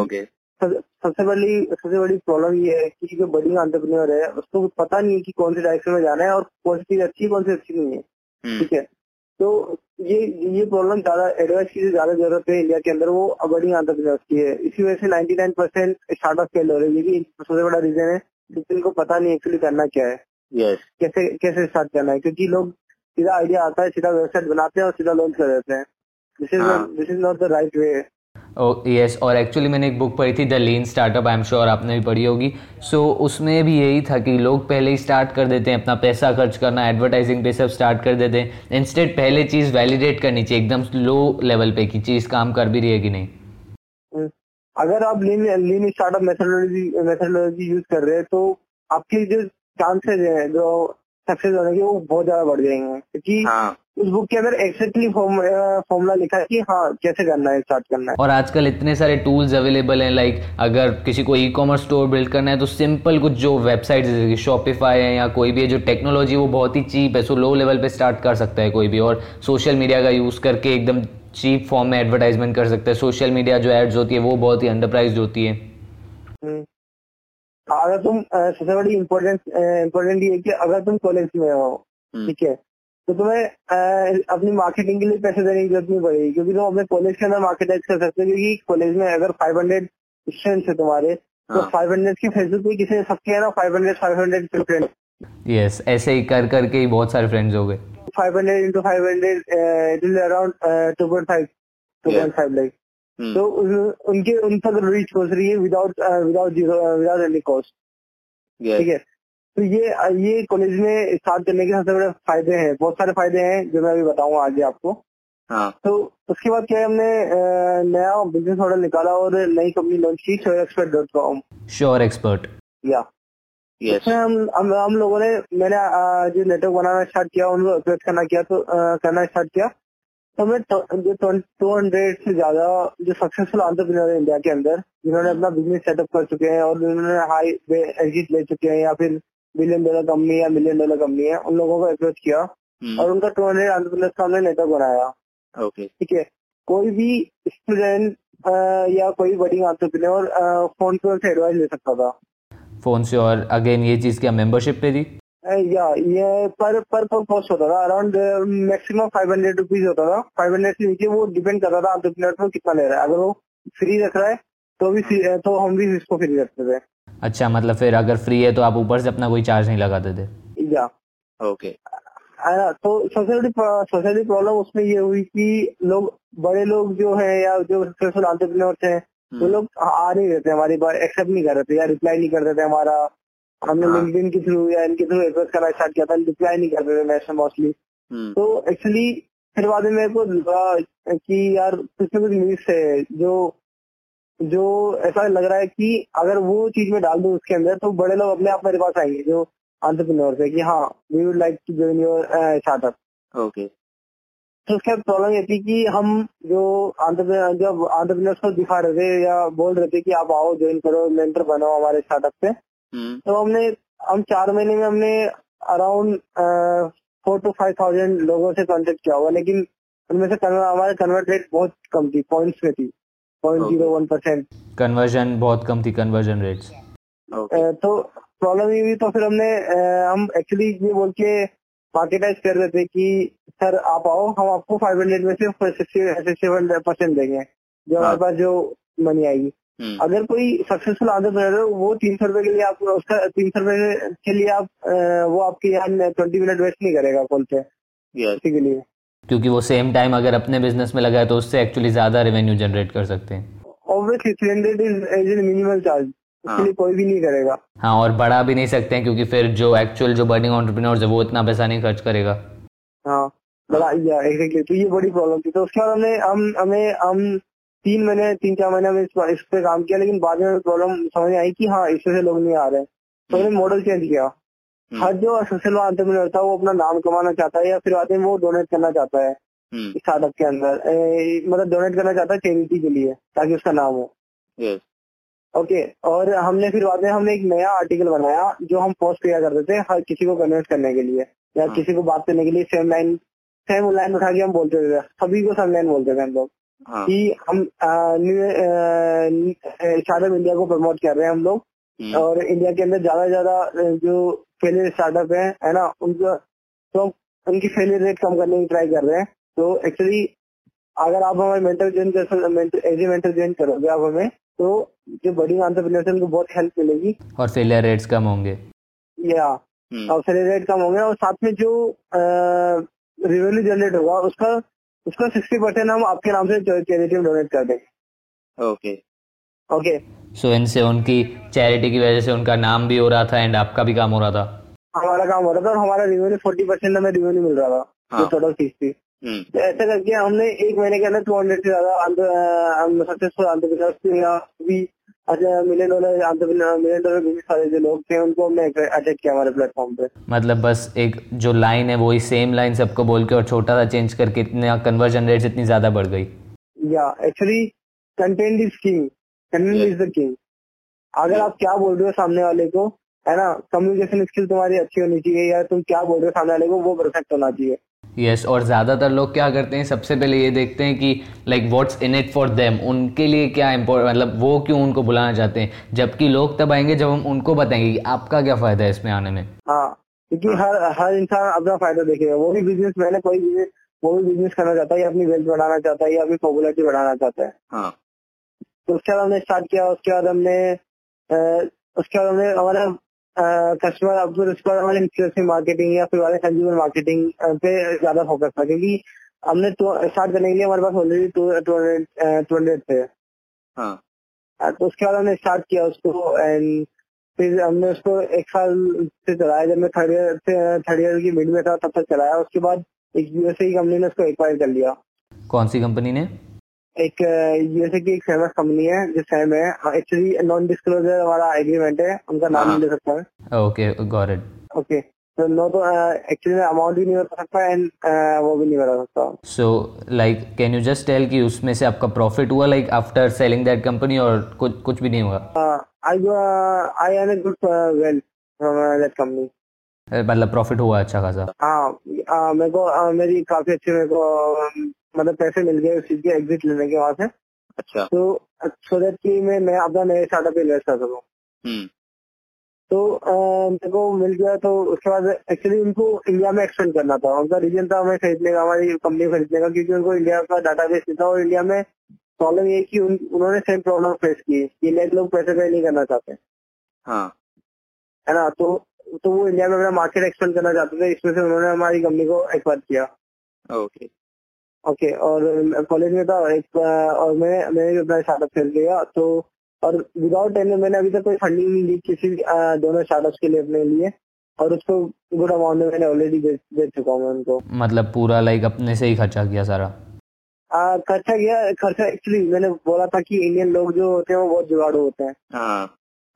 [0.00, 0.22] ओके
[0.60, 5.14] सबसे बड़ी सबसे बड़ी प्रॉब्लम ये है कि जो बड़ी आंट्रप्रनर है उसको पता नहीं
[5.14, 7.52] है कि कौन से डायरेक्शन में जाना है और कौन सी चीज़ अच्छी कौन सी
[7.52, 8.02] अच्छी नहीं है।
[8.44, 8.82] ठीक है?
[9.40, 10.18] तो ये
[10.56, 14.38] ये प्रॉब्लम ज़्यादा एडवाइस की ज़्यादा ज़रूरत है इंडिया के अंदर वो बड़ी प्रदेश की
[14.38, 17.78] है। इसी वजह से 99 परसेंट स्टार्टअप फेल हो रहे हैं ये भी सबसे बड़ा
[17.78, 18.20] रीजन है
[18.70, 20.16] इनको पता नहीं एक्चुअली करना क्या है।
[20.52, 20.78] Yes.
[21.00, 24.86] कैसे कैसे स्टार्ट करना है क्योंकि लोग सीधा आइडिया आता है सीधा वेबसाइट बनाते हैं
[24.86, 25.84] और सीधा लॉन्च कर देते हैं।
[26.40, 26.62] This is
[26.96, 27.92] this is not the right way
[28.58, 31.98] yes और एक्चुअली मैंने एक बुक पढ़ी थी the lean startup I am sure आपने
[31.98, 35.46] भी पढ़ी होगी सो so, उसमें भी यही था कि लोग पहले ही स्टार्ट कर
[35.48, 39.44] देते हैं अपना पैसा खर्च करना एडवर्टाइजिंग पे सब स्टार्ट कर देते हैं इंस्टेड पहले
[39.46, 43.00] चीज़ वैलिडेट करनी चाहिए एकदम लो लेवल पे की चीज़ काम कर भी रही है
[43.00, 43.28] कि नहीं
[44.12, 44.28] हम्म।
[44.76, 48.48] अगर आप lean lean startup methodology methodology use कर रहे हैं तो
[48.90, 49.42] आपकी जो
[49.78, 50.68] चांसेस है जो
[51.28, 53.76] सक्सेस होने के वो बहुत ज़्यादा बढ़ जाएँगे क्योंकि हाँ.
[53.96, 58.12] उस बुक के अंदर एक्सेक्टली फॉर्मूला लिखा है कि हाँ कैसे करना है स्टार्ट करना
[58.12, 62.06] है और आजकल इतने सारे टूल्स अवेलेबल हैं लाइक अगर किसी को ई कॉमर्स स्टोर
[62.08, 65.66] बिल्ड करना है तो सिंपल कुछ जो वेबसाइट जैसे शॉपिफाई है या कोई भी है
[65.68, 68.70] जो टेक्नोलॉजी वो बहुत ही चीप है सो लो लेवल पे स्टार्ट कर सकता है
[68.70, 71.02] कोई भी और सोशल मीडिया का यूज़ करके एकदम
[71.34, 74.62] चीप फॉर्म में एडवर्टाइजमेंट कर सकते हैं सोशल मीडिया जो एड्स होती है वो बहुत
[74.62, 75.52] ही अंडरप्राइज होती है
[76.44, 76.60] हम्म।
[77.68, 81.72] अगर तुम सबसे बड़ी इम्पोर्टेंट इम्पोर्टेंट ये कि अगर तुम कॉलेज में हो
[82.14, 82.56] हम्म। ठीक है
[83.08, 86.84] तो तुम्हें अपनी मार्केटिंग के लिए पैसे देने की ज़रूरत नहीं पड़ेगी क्योंकि तुम अपने
[86.94, 89.86] कॉलेज के अंदर मार्केटाइज कर सकते हो क्योंकि कॉलेज में अगर 500
[90.26, 94.46] स्टूडेंट्स है तुम्हारे तो फाइव हंड्रेड की फेसबुक पे किसी सबके है ना 500 500
[94.52, 94.86] के फ्रेंड
[95.48, 97.76] यस ऐसे ही कर करके ही बहुत सारे फ्रेंड्स हो गए।
[98.18, 100.52] Five hundred into five hundred it is around
[101.02, 101.46] 2.5
[102.04, 102.72] 2.5 like
[103.18, 103.46] तो
[104.12, 107.74] उनके उन तक रीच हो रही है without without without any cost
[108.60, 108.98] ठीक है?
[109.56, 109.88] तो ये
[110.22, 113.82] ये कॉलेज में स्टार्ट करने के सबसे बड़े फ़ायदे हैं बहुत सारे फ़ायदे हैं जो
[113.82, 114.92] मैं अभी बताऊँगा आगे आपको।
[115.50, 115.90] हाँ। तो
[116.30, 117.08] उसके बाद क्या है हमने
[117.88, 121.40] नया बिज़नेस मॉडल निकाला और नई कंपनी लॉन्च की sure expert dot com
[121.70, 122.46] sure expert
[122.84, 123.04] या।
[123.80, 124.08] Yes.
[124.08, 125.28] हम हम हम लोगों ने
[125.58, 125.76] मैंने
[126.30, 128.64] जो नेटवर्क बनाना स्टार्ट किया उनको अप्रोच करना किया तो
[128.98, 129.66] करना स्टार्ट किया।
[130.38, 131.30] तो मैं जो
[131.60, 132.66] टू हंड्रेड से ज़्यादा
[133.00, 136.78] जो सक्सेसफुल आंट्रप्रीनर है इंडिया के अंदर जिन्होंने अपना बिज़नेस सेटअप कर चुके हैं और
[136.80, 137.50] जिन्होंने हाई
[138.06, 139.20] एग्जिट ले चुके हैं या फिर
[139.54, 143.10] बिलियन डॉलर कंपनी या मिलियन डॉलर कंपनी है उन लोगों को अप्रोच किया हम्म। और
[143.10, 145.12] उनका टू हंड्रेड आंट्रप्रीनर का हमने नेटवर्क बनाया।
[145.54, 146.24] ओके ठीक है?
[146.68, 148.16] कोई भी स्टूडेंट
[148.90, 150.26] या कोई बड़ी आंट्रप्रीनर
[150.78, 152.10] फ़ोन पे उनसे एडवाइस ले सकता था।
[152.84, 155.00] फ़ोन से और अगेन ये चीज़ क्या मेंबरशिप पे थी
[155.74, 158.16] या ये पर पर पर पोस्ट होता था। Around
[158.70, 162.32] maximum five hundred rupees होता था। फाइव हंड्रेड से नीचे वो डिपेंड करता था आंट्रप्रीनर
[162.32, 163.32] पर कितना ले रहा है। अगर वो
[163.78, 164.36] फ्री रख रहा है
[164.80, 165.02] तो भी
[165.38, 168.76] तो हम भी इसको फ्री रखते थे। अच्छा मतलब फिर अगर फ्री है तो आप
[168.76, 170.28] ऊपर से अपना कोई चार्ज नहीं लगाते थे?
[170.74, 170.84] या।
[171.40, 171.70] ओके
[172.84, 177.42] तो सबसे बड़ी सबसे बड़ी प्रॉब्लम उसमें ये हुई कि लोग बड़े लोग जो है
[177.42, 181.54] या जो सक्सेसफुल आंट्रप्रनोर्स हैं वो लोग आ नहीं रहते हमारी बात एक्सेप्ट नहीं कर
[181.54, 182.94] रहे थे या रिप्लाई नहीं करते थे हमारा।
[183.62, 186.70] हमने हाँ। लिंक्डइन के थ्रू या इनके थ्रू रिक्वेस्ट करना स्टार्ट किया था रिप्लाई नहीं
[186.70, 187.72] करते थे मैसेज मोस्टली
[188.36, 189.12] तो एक्चुअली
[189.56, 190.76] फिर बाद में मेरे को लगा
[191.16, 193.32] कि यार कुछ ना कुछ मिस है जो
[194.40, 194.62] जो
[194.98, 198.16] ऐसा लग रहा है कि अगर वो चीज़ में डाल दूँ उसके अंदर तो बड़े
[198.16, 199.42] लोग अपने आप मेरे पास आएँगे जो
[199.82, 202.26] आंट्रप्रनोर है कि हाँ we would like to join your
[202.58, 202.94] startup
[203.34, 203.66] okay
[204.68, 209.22] तो उसका प्रॉब्लम ये थी कि हम जो आंट्रप्रनर जब आंट्रप्रनर्स को दिखा रहे थे
[209.24, 213.18] या बोल रहे थे कि आप आओ ज्वाइन करो मेंटर बनो हमारे स्टार्टअप पे हम्म,
[213.18, 213.66] तो हमने
[214.08, 215.26] हम चार महीने में हमने
[215.68, 216.16] around
[217.26, 219.66] four to five thousand लोगों से कॉन्टेक्ट किया हुआ लेकिन
[220.10, 222.90] उनमें से हमारे कन्वर्ट रेट बहुत कम थी पॉइंट्स में थी।
[223.46, 224.46] परसेंट
[224.78, 226.70] कन्वर्जन बहुत कम थी कन्वर्जन रेट्स
[227.82, 228.00] तो
[228.40, 229.50] प्रॉब्लम ये हुई तो फिर हमने
[230.06, 231.44] हम एक्चुअली ये बोल के
[231.94, 236.78] मार्केटाइज कर रहे थे कि सर आप आओ हम आपको फाइव हंड्रेड में से सिक्सटी
[236.78, 237.42] परसेंट देंगे
[237.86, 238.52] जो हमारे हाँ। पास जो
[239.00, 239.52] मनी आएगी.
[239.80, 241.08] हम्म, अगर कोई सक्सेसफुल
[241.38, 244.68] है वो तीन सौ रुपए के लिए आप उसका तीन सौ रुपए के लिए आप
[245.30, 247.60] वो आपके यहाँ ट्वेंटी मिनट वेस्ट नहीं करेगा कॉल पे
[248.14, 248.82] इसी के लिए।
[249.28, 252.90] क्योंकि वो सेम टाइम अगर अपने बिज़नेस में लगाए तो उससे एक्चुअली ज़्यादा रेवेन्यू जनरेट
[252.92, 256.10] कर सकते हैं। Obviously three hundred is is minimal charge
[256.44, 259.46] हाँ। लिए कोई भी नहीं करेगा। हाँ और बढ़ा भी नहीं सकते हैं क्योंकि फिर
[259.54, 262.32] जो एक्चुअल जो बर्निंग ऑन्टरप्रीनोर्स है वो इतना पैसा नहीं खर्च करेगा।
[263.04, 263.28] हाँ
[263.70, 267.38] बड़ा या एग्जैक्टली तो ये बड़ी प्रॉब्लम थी। तो उसके बाद हमने हम हमें हम
[267.84, 270.60] तीन महीने तीन चार महीने में इस, पर- इस पे काम किया लेकिन बाद में
[270.60, 272.86] प्रॉब्लम समझ में आई कि हाँ इससे लोग नहीं आ रहे हैं।
[273.30, 274.30] तो हमने मॉडल चेंज किया।
[274.92, 278.66] हर जो सक्सेसफुल आंट्रप्रनर था वो अपना नाम कमाना चाहता है या फिर वो डोनेट
[278.70, 279.30] करना चाहता है
[279.72, 283.72] हम्म, स्टार्टअप के अंदर। ए, मतलब डोनेट करना चाहता है चैरिटी के लिए ताकि उसका
[283.72, 284.04] नाम हो।
[285.54, 289.40] ओके और हमने फिर बाद में हमने एक नया आर्टिकल बनाया जो हम पोस्ट किया
[289.40, 291.22] करते थे हर किसी को कन्वर्ट करने के लिए
[291.56, 293.16] या हाँ। किसी को बात करने के लिए सेम लाइन
[293.68, 296.48] सेम लाइन उठा के हम बोलते थे। सभी को सेम लाइन बोलते थे हम लोग
[296.86, 297.64] हाँ। कि हम
[299.98, 301.62] स्टार्टअप इंडिया को प्रमोट कर रहे हैं हम लोग।
[302.00, 305.92] हम्म, और इंडिया के अंदर ज़्यादा से ज़्यादा जो फेलियर स्टार्टअप है है ना?
[306.00, 306.34] उनका
[306.94, 307.04] तो
[307.46, 310.24] उनकी फेलियर रेट कम करने की ट्राई कर रहे हैं। तो एक्चुअली
[310.96, 314.68] अगर आप हमारे मेंटर ज्वाइन कर एज ए मेंटर ज्वाइन करोगे आप हमें तो
[315.24, 318.50] जो बड़ी आंट्रप्रनर उनको बहुत हेल्प मिलेगी। और फेलियर रेट्स कम होंगे।
[319.18, 321.70] या हम्म, और फेलियर रेट कम होंगे और साथ में जो
[322.14, 324.54] रेवेन्यू जनरेट होगा उसका
[325.06, 328.94] उसका सिक्सटी परसेंट हम आपके नाम से चैरिटी में डोनेट कर देंगे। ओके
[329.70, 329.96] ओके
[330.40, 331.22] सो इनसे उनकी
[331.54, 334.20] चैरिटी की वजह से उनका नाम भी हो रहा था एंड आपका भी काम हो
[334.20, 334.44] रहा था?
[334.96, 337.84] हमारा काम हो रहा था और हमारा रेवेन्यू फोर्टी परसेंट हमें रेवेन्यू मिल रहा था
[338.12, 341.58] हाँ। टोटल फ़ीस थी। हम्म, तो ऐसा करके हमने एक महीने के अंदर टू हंड्रेड
[341.58, 343.46] से ज़्यादा सक्सेसफुल
[344.68, 344.88] भी
[345.28, 349.94] million dollar million dollar business वाले जो लोग थे उनको हमने अटैक किया हमारे प्लेटफॉर्म
[349.96, 353.74] पे। मतलब बस एक जो लाइन है वही सेम लाइन सबको बोल के और छोटा
[353.74, 356.26] सा चेंज करके इतना कन्वर्जन रेट्स इतनी ज़्यादा बढ़ गई।
[356.92, 357.64] या actually
[358.18, 359.08] content is king
[359.52, 360.34] content is the king
[361.14, 362.86] अगर आप क्या बोल रहे हो सामने वाले को
[363.26, 363.52] है ना?
[363.72, 366.80] कम्युनिकेशन स्किल तुम्हारी अच्छी होनी चाहिए या तुम क्या बोल रहे हो सामने वाले को
[366.80, 367.76] वो परफेक्ट होना चाहिए।
[368.18, 371.12] यस yes, और ज़्यादातर लोग क्या करते हैं सबसे पहले ये देखते हैं कि
[371.48, 375.32] like what's in it for them उनके लिए क्या इम्पोर्ट मतलब वो क्यों उनको बुलाना
[375.32, 375.70] चाहते हैं?
[375.94, 379.30] जबकि लोग तब आएँगे जब हम उनको बताएँगे कि आपका क्या फ़ायदा है इसमें आने
[379.30, 379.88] में। हाँ
[380.30, 383.68] क्योंकि हर हर इंसान अपना फ़ायदा देखेगा वो भी बिज़नेस मैंने कोई बिज़नेस
[384.02, 386.82] वो भी बिज़नेस करना चाहता है या अपनी वेल्थ बढ़ाना चाहता है या अपनी पॉपुलरिटी
[386.82, 387.92] बढ़ाना चाहता है। हाँ।
[388.88, 390.56] तो उसके बाद हमने स्टार्ट किया उसके बाद हमने
[392.00, 392.84] उसके बाद हमने हमारा
[393.82, 397.30] कस्टमर अब फिर उसके बाद हमारे इन्फ्लुएंसिंग मार्केटिंग या फिर हमारे कंज्यूमर मार्केटिंग
[397.62, 399.02] पे ज़्यादा फोकस था। क्योंकि
[399.42, 402.06] हमने स्टार्ट करने के लिए हमारे पास already two hundred
[402.48, 403.00] two hundred थे।
[403.76, 403.94] हाँ।
[404.60, 406.86] तो उसके बाद हमने स्टार्ट किया उसको एंड
[407.38, 408.74] फिर हमने उसको एक साल
[409.26, 410.38] से चलाया। जब मैं थर्ड ईयर
[410.80, 413.98] थर्ड ईयर की मिड में था तब तक चलाया। उसके बाद एक यूएसए की कंपनी
[413.98, 414.94] ने उसको एक्वायर कर लिया।
[415.32, 416.28] कौन सी कंपनी ने?
[416.96, 417.20] एक
[417.76, 422.18] यूएसए की एक फ़ेमस कंपनी है जो सैम है एक्चुअली नॉन डिस्क्लोजर हमारा एग्रीमेंट है
[422.30, 425.00] उनका नाम हाँ। नहीं ले सकता मैं। ओके गॉट इट ओके
[425.38, 425.80] तो नो तो
[426.32, 427.90] एक्चुअली मैं अमाउंट भी नहीं बता सकता एंड
[428.44, 429.66] वो भी नहीं बता सकता। So
[430.10, 433.82] like can you just tell कि उसमें से आपका प्रॉफिट हुआ like after selling that
[433.84, 435.38] company और कुछ कुछ भी नहीं हुआ?
[436.06, 436.18] I
[437.06, 437.56] I an a good
[438.02, 439.48] well from that company
[440.08, 444.20] मतलब प्रॉफिट हुआ अच्छा खासा। हाँ मेरे को मेरी काफ़ी अच्छे मेरे को
[444.54, 444.68] अ,
[445.18, 447.24] मतलब पैसे मिल गए उस चीज़ के एग्जिट लेने के वहाँ से।
[447.78, 451.20] अच्छा। तो सो दैट कि मैं मैं अपना नए स्टार्टअप इन्वेस्ट कर सकूँ।
[451.64, 451.86] हम्म।
[452.90, 453.20] तो
[453.70, 457.58] मेरे को मिल गया तो उसके बाद एक्चुअली उनको इंडिया में एक्सपेंड करना था। उनका
[457.58, 461.02] रीजन था हमें खरीदने का हमारी कंपनी खरीदने का क्योंकि उनको इंडिया का डाटा बेस
[461.20, 465.06] था और इंडिया में प्रॉब्लम ये कि उन, उन्होंने सेम प्रॉब्लम फेस की कि इंडिया
[465.06, 466.36] के लोग पैसे पे नहीं करना चाहते।
[467.06, 467.34] हाँ।
[468.28, 468.48] है ना?
[468.50, 468.86] तो
[469.24, 472.24] तो वो इंडिया में अपना मार्केट एक्सपेंड करना चाहते थे इसमें से उन्होंने हमारी कंपनी
[472.26, 473.04] को एक्वायर किया।
[473.76, 474.21] ओके।
[474.84, 479.24] ओके और कॉलेज में था एक और मैं मैंने भी अपना स्टार्टअप खेल किया तो
[479.82, 482.28] और विदाउट एनी मैंने अभी तक कोई फंडिंग नहीं ली किसी
[482.80, 484.12] दोनों स्टार्टअप्स के लिए अपने लिए
[484.58, 484.98] और उसको
[485.34, 489.06] गुड अमाउंट में मैंने ऑलरेडी दे, दे चुका हूँ उनको। मतलब पूरा लाइक अपने से
[489.06, 489.86] ही खर्चा किया सारा?
[490.70, 494.48] आ, खर्चा किया खर्चा एक्चुअली मैंने बोला था कि इंडियन लोग जो होते हैं वो
[494.48, 495.84] बहुत जुगाड़ू होते हैं। हाँ।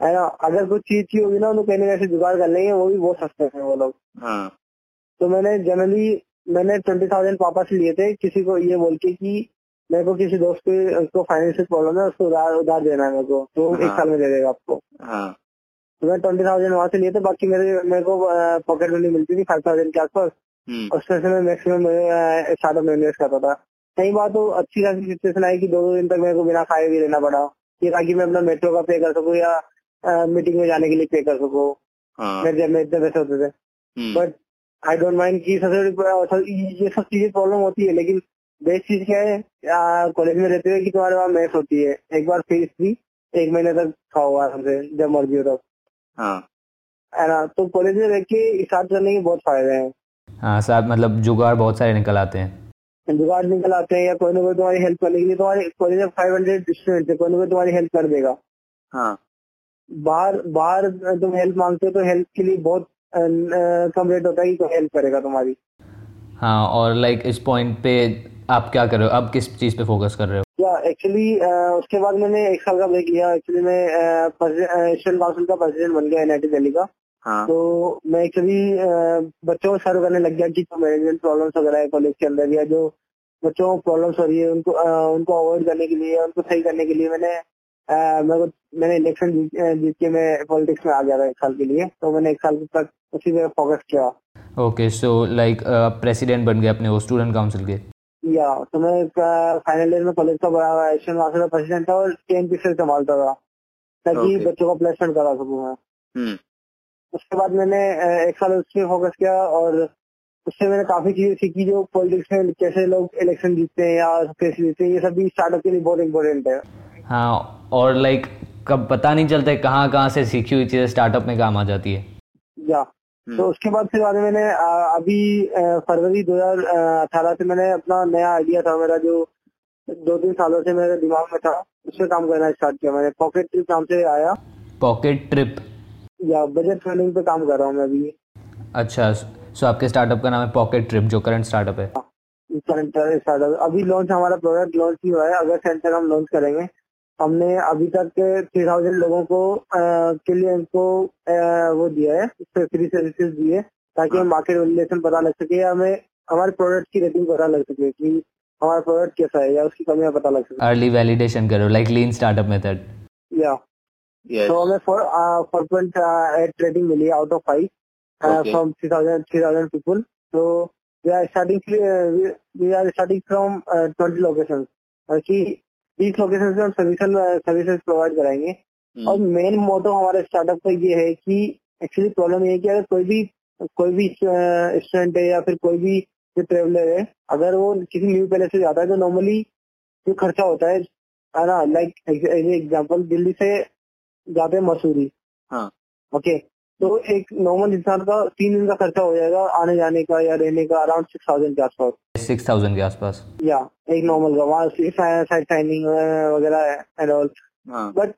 [0.00, 0.24] है ना?
[0.44, 2.98] अगर कुछ चीज़ चाहिए होगी ना उनको कहीं ना कहीं जुगाड़ कर लेंगे वो भी
[2.98, 4.48] बहुत सस्ते हैं वो लोग। हाँ।
[5.20, 6.14] तो मैंने जनरली
[6.46, 9.48] मैंने ट्वेंटी थाउज़ेंड पापा से लिए थे किसी को ये बोल के कि
[9.90, 13.24] मेरे को किसी दोस्त के उसको फाइनेंशियल प्रॉब्लम है उसको उधार उधार देना है मेरे
[13.24, 15.36] को तो वो एक हाँ। साल में दे देगा आपको। हाँ।
[16.02, 18.18] तो मैं ट्वेंटी थाउज़ेंड वहाँ से लिए थे बाकी मेरे मेरे को
[18.66, 20.30] पॉकेट मनी मिलती थी फाइव थाउज़ेंड के आसपास।
[20.68, 21.84] हम्म। उसमें से मैं मैक्सिमम
[22.54, 23.52] स्टार्टअप में इन्वेस्ट करता था।
[23.96, 26.64] कई बार तो अच्छी खासी सिचुएशन आई कि दो दो दिन तक मेरे को बिना
[26.64, 27.44] खाए भी रहना पड़ा।
[27.82, 31.06] कि ताकि मैं अपना मेट्रो का पे कर सकूँ या मीटिंग में जाने के लिए
[31.06, 31.74] पे कर सकूँ।
[32.18, 33.50] हाँ। मेरे जेब में इतने पैसे होते थे।
[33.96, 34.34] Hmm, but
[34.82, 38.20] I don't mind की सबसे ये सब चीज़ें प्रॉब्लम होती है लेकिन
[38.60, 42.26] बेस्ट चीज़ क्या है कॉलेज में रहते हुए कि तुम्हारे वहाँ मेस होती है। एक
[42.26, 42.96] बार फ़ीस दी
[43.34, 45.58] एक महीने तक खाओ आराम से जब मर्ज़ी हो तब।
[46.18, 46.36] हाँ।
[47.12, 47.44] है ना?
[47.46, 49.92] तो कॉलेज में रह के स्टार्ट करने के बहुत फ़ायदे हैं।
[50.28, 52.72] हाँ साहब मतलब जुगाड़ बहुत सारे निकल आते हैं।
[53.08, 55.98] जुगाड़ निकल आते हैं या कोई ना कोई तुम्हारी हेल्प करने के लिए तुम्हारे कॉलेज
[55.98, 58.36] में फाइव हंड्रेड स्टूडेंट है कोई ना कोई तुम्हारी हेल्प कर देगा।
[58.92, 59.16] हाँ।
[59.90, 60.88] बाहर बाहर
[61.20, 64.74] तुम हेल्प मांगते हो तो हेल्प के लिए बहुत कम रेट होता है कि कोई
[64.74, 65.56] हेल्प करेगा तुम्हारी।
[66.40, 67.92] हाँ और लाइक इस पॉइंट पे
[68.50, 69.14] आप क्या कर रहे हो?
[69.16, 70.44] अब किस चीज़ पे फोकस कर रहे हो?
[70.60, 71.34] या एक्चुअली
[71.78, 76.08] उसके बाद मैंने एक साल का ब्रेक लिया। एक्चुअली मैं स्टूडेंट काउंसिल का प्रेसिडेंट बन
[76.10, 76.86] गया एनआईटी दिल्ली का।
[77.24, 77.56] हाँ। तो
[78.06, 78.60] मैं एक्चुअली
[79.44, 82.52] बच्चों को सर्व करने लग गया कि जो मैनेजमेंट प्रॉब्लम्स वगैरह है कॉलेज के अंदर
[82.52, 82.86] या जो
[83.42, 86.62] बच्चों को प्रॉब्लम्स हो रही है उनको अ, उनको अवॉइड करने के लिए उनको सही
[86.62, 87.34] करने के लिए मैंने
[88.28, 89.32] मेरे को मैंने इलेक्शन
[89.80, 92.40] जीत के मैं पॉलिटिक्स में आ गया था एक साल के लिए। तो मैंने एक
[92.40, 94.06] साल तक उसी में फोकस किया।
[94.64, 95.62] ओके सो लाइक
[96.00, 97.72] प्रेसिडेंट बन गए अपने वो स्टूडेंट काउंसिल के?
[98.22, 99.06] या तो मैं
[99.58, 103.16] फाइनल ईयर में कॉलेज का बड़ा स्टूडेंट काउंसिल का प्रेसिडेंट था और टीएनपी से संभालता
[103.16, 103.32] था।
[104.06, 104.46] ताकि Okay.
[104.46, 105.74] बच्चों का प्लेसमेंट करा सकूँ मैं।
[106.14, 106.36] हम्म।
[107.12, 107.78] उसके बाद मैंने
[108.28, 109.76] एक साल उस पर फोकस किया और
[110.46, 114.10] उससे मैंने काफ़ी चीज़ें सीखी जो पॉलिटिक्स में कैसे लोग इलेक्शन जीतते हैं या
[114.40, 116.60] कैसे जीतते हैं ये सब भी स्टार्टअप के लिए बहुत इम्पोर्टेंट है।
[117.04, 118.26] हाँ और लाइक
[118.68, 121.64] कब पता नहीं चलता है कहाँ कहाँ से सीखी हुई चीज़ें स्टार्टअप में काम आ
[121.64, 122.04] जाती है।
[122.58, 124.42] या। हम्म, तो उसके बाद फिर बाद में मैंने
[124.96, 125.46] अभी
[125.88, 129.22] फरवरी 2018 से मैंने अपना नया आइडिया था मेरा जो
[129.88, 131.52] दो तीन सालों से मेरे दिमाग में था
[131.86, 134.32] उस पर काम करना स्टार्ट किया मैंने। पॉकेट ट्रिप नाम से आया।
[134.80, 135.56] पॉकेट ट्रिप
[136.24, 138.12] या बजट फंडिंग पे काम कर रहा हूँ मैं अभी।
[138.74, 141.92] अच्छा सो आपके स्टार्टअप का नाम है पॉकेट ट्रिप जो करंट स्टार्टअप है।
[142.50, 146.66] करंट स्टार्टअप अभी लॉन्च हमारा प्रोडक्ट लॉन्च ही हुआ है। अगस्त सेंटर हम लॉन्च करेंगे
[147.20, 149.78] हमने अभी तक थ्री थाउज़ेंड लोगों को अ,
[150.26, 150.82] के लिए उनको
[151.78, 152.26] वो दिया है
[152.58, 153.60] फ्री सर्विसेज़ दिए
[153.96, 156.00] ताकि हमें मार्केट वैल्यूएशन पता लग सके या हमें
[156.30, 158.22] हमारे प्रोडक्ट की रेटिंग पता लग सके कि
[158.62, 162.12] हमारा प्रोडक्ट कैसा है या उसकी कमियाँ पता लग सके। अर्ली वैलिडेशन करो लाइक लीन
[162.12, 162.84] स्टार्टअप मेथड
[163.40, 163.54] या
[164.48, 165.02] तो हमें four
[165.52, 165.96] four point
[166.40, 167.68] eight rating milli out of five
[168.20, 170.00] from three thousand three thousand people
[170.34, 170.42] तो
[171.04, 171.60] we are starting
[172.60, 174.66] we are starting from twenty location
[175.08, 175.44] कि
[175.98, 176.98] बीस लोकेशन से हम service
[177.46, 181.38] services provide कराएँगे। हम्म, और मेन मोटो हमारे स्टार्टअप का ये है कि
[181.82, 183.22] एक्चुअली प्रॉब्लम ये है कि अगर कोई भी
[183.76, 186.00] कोई भी स्टूडेंट है या फिर कोई भी
[186.36, 189.40] जो ट्रेवलर है अगर वो किसी न्यू पैलेस से जाता है तो नॉर्मली
[190.06, 190.80] जो खर्चा होता है
[191.34, 193.48] है ना लाइक एग्ज़ाम्पल दिल्ली से
[194.26, 195.10] जाते हैं मसूरी
[195.50, 195.70] हाँ।
[196.12, 196.36] ओके
[196.80, 200.34] तो एक नॉर्मल इंसान का तीन दिन का खर्चा हो जाएगा आने जाने का या
[200.34, 203.58] रहने का अराउंड सिक्स थाउज़ेंड के आसपास। सिक्स थाउज़ेंड के आसपास। या
[203.90, 205.86] एक नॉर्मल का वहाँ साइड साइनिंग
[206.34, 207.30] वगैरह एंड ऑल
[207.66, 208.10] हाँ। बट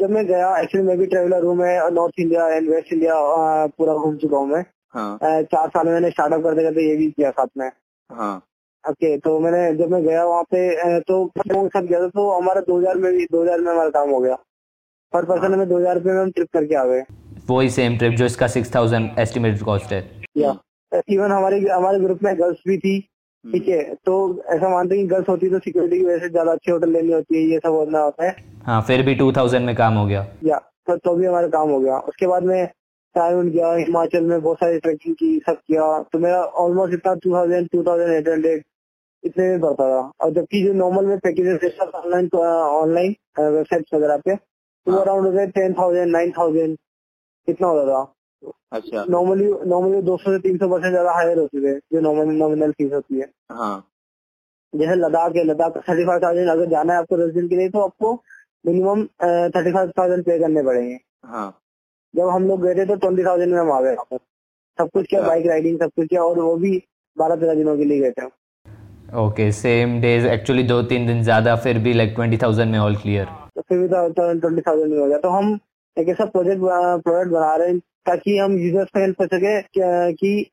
[0.00, 3.14] जब मैं गया एक्चुअली मैं भी ट्रेवलर हूँ मैं north India and west India
[3.78, 4.64] पूरा घूम चुका हूँ मैं।
[4.94, 7.70] हाँ। अ, चार साल में मैंने स्टार्टअप करते करते ये भी किया साथ में।
[8.10, 8.36] हाँ।
[8.84, 12.30] ओके तो मैंने जब मैं गया वहाँ पे तो लोगों के साथ गया था तो
[12.30, 14.34] हमारा दो हज़ार में भी दो हज़ार में हमारा काम हो गया।
[15.12, 17.02] पर पर्सन हमें दो हज़ार रुपये में हम ट्रिप करके आ गए।
[17.50, 20.00] वही सेम ट्रिप जो इसका सिक्स थाउज़ेंड एस्टिमेटेड कॉस्ट है।
[20.36, 20.56] या
[21.08, 22.98] इवन हमारे हमारे ग्रुप में गर्ल्स भी थी।
[23.44, 24.14] ठीक है तो
[24.52, 26.90] ऐसा मानते हैं कि गर्ल्स होती है तो सिक्योरिटी की वजह से ज़्यादा अच्छी होटल
[26.92, 29.94] लेनी होती है ये सब होना होता है। हाँ फिर भी टू थाउज़ेंड में काम
[29.94, 32.66] हो गया। या तो, तो भी हमारा काम हो गया। उसके बाद में
[33.14, 37.34] टाइम गया हिमाचल में बहुत सारी ट्रैकिंग की सब किया। तो मेरा ऑलमोस्ट इतना two
[37.34, 38.62] thousand two thousand eight hundred
[39.24, 44.34] इतने में पड़ता था और जबकि जो नॉर्मल में पैकेजेस ऑनलाइन ऑनलाइन वेबसाइट वगैरह पे
[44.36, 46.76] तो हाँ। अराउंड होते टेन थाउज़ेंड नाइन थाउज़ेंड
[47.48, 48.02] इतना होता था।
[48.72, 52.34] अच्छा। नॉर्मली नॉर्मली दो सौ से तीन सौ परसेंट ज़्यादा हायर होते थे जो नॉर्मल
[52.34, 53.76] नॉमिनल फ़ीस होती है। हाँ।
[54.72, 57.68] जैसे लद्दाख है लद्दाख थर्टी फाइव थाउज़ेंड अगर जाना है आपको दस दिन के लिए
[57.70, 58.12] तो आपको
[58.66, 59.04] मिनिमम
[59.50, 61.50] थर्टी फाइव थाउज़ेंड पे करने पड़ेंगे। हाँ।
[62.14, 63.96] जब हम लोग गए थे तो ट्वेंटी थाउज़ेंड में हम आ गए।
[64.78, 66.76] सब कुछ किया अच्छा। बाइक राइडिंग सब कुछ किया और वो भी
[67.16, 68.26] बारह तेरह दिनों के लिए गए थे
[69.18, 72.96] ओके सेम डेज़ एक्चुअली दो तीन दिन ज़्यादा फिर भी लाइक ट्वेंटी थाउज़ेंड में ऑल
[72.96, 73.26] क्लियर
[73.56, 75.58] तो फिर भी ट्वेंटी थाउज़ेंड में हो गया। तो हम
[75.96, 80.50] एक ऐसा प्रोजेक्ट प्रोडक्ट बना रहे हैं ताकि हम यूज़र्स को हेल्प कर सके कि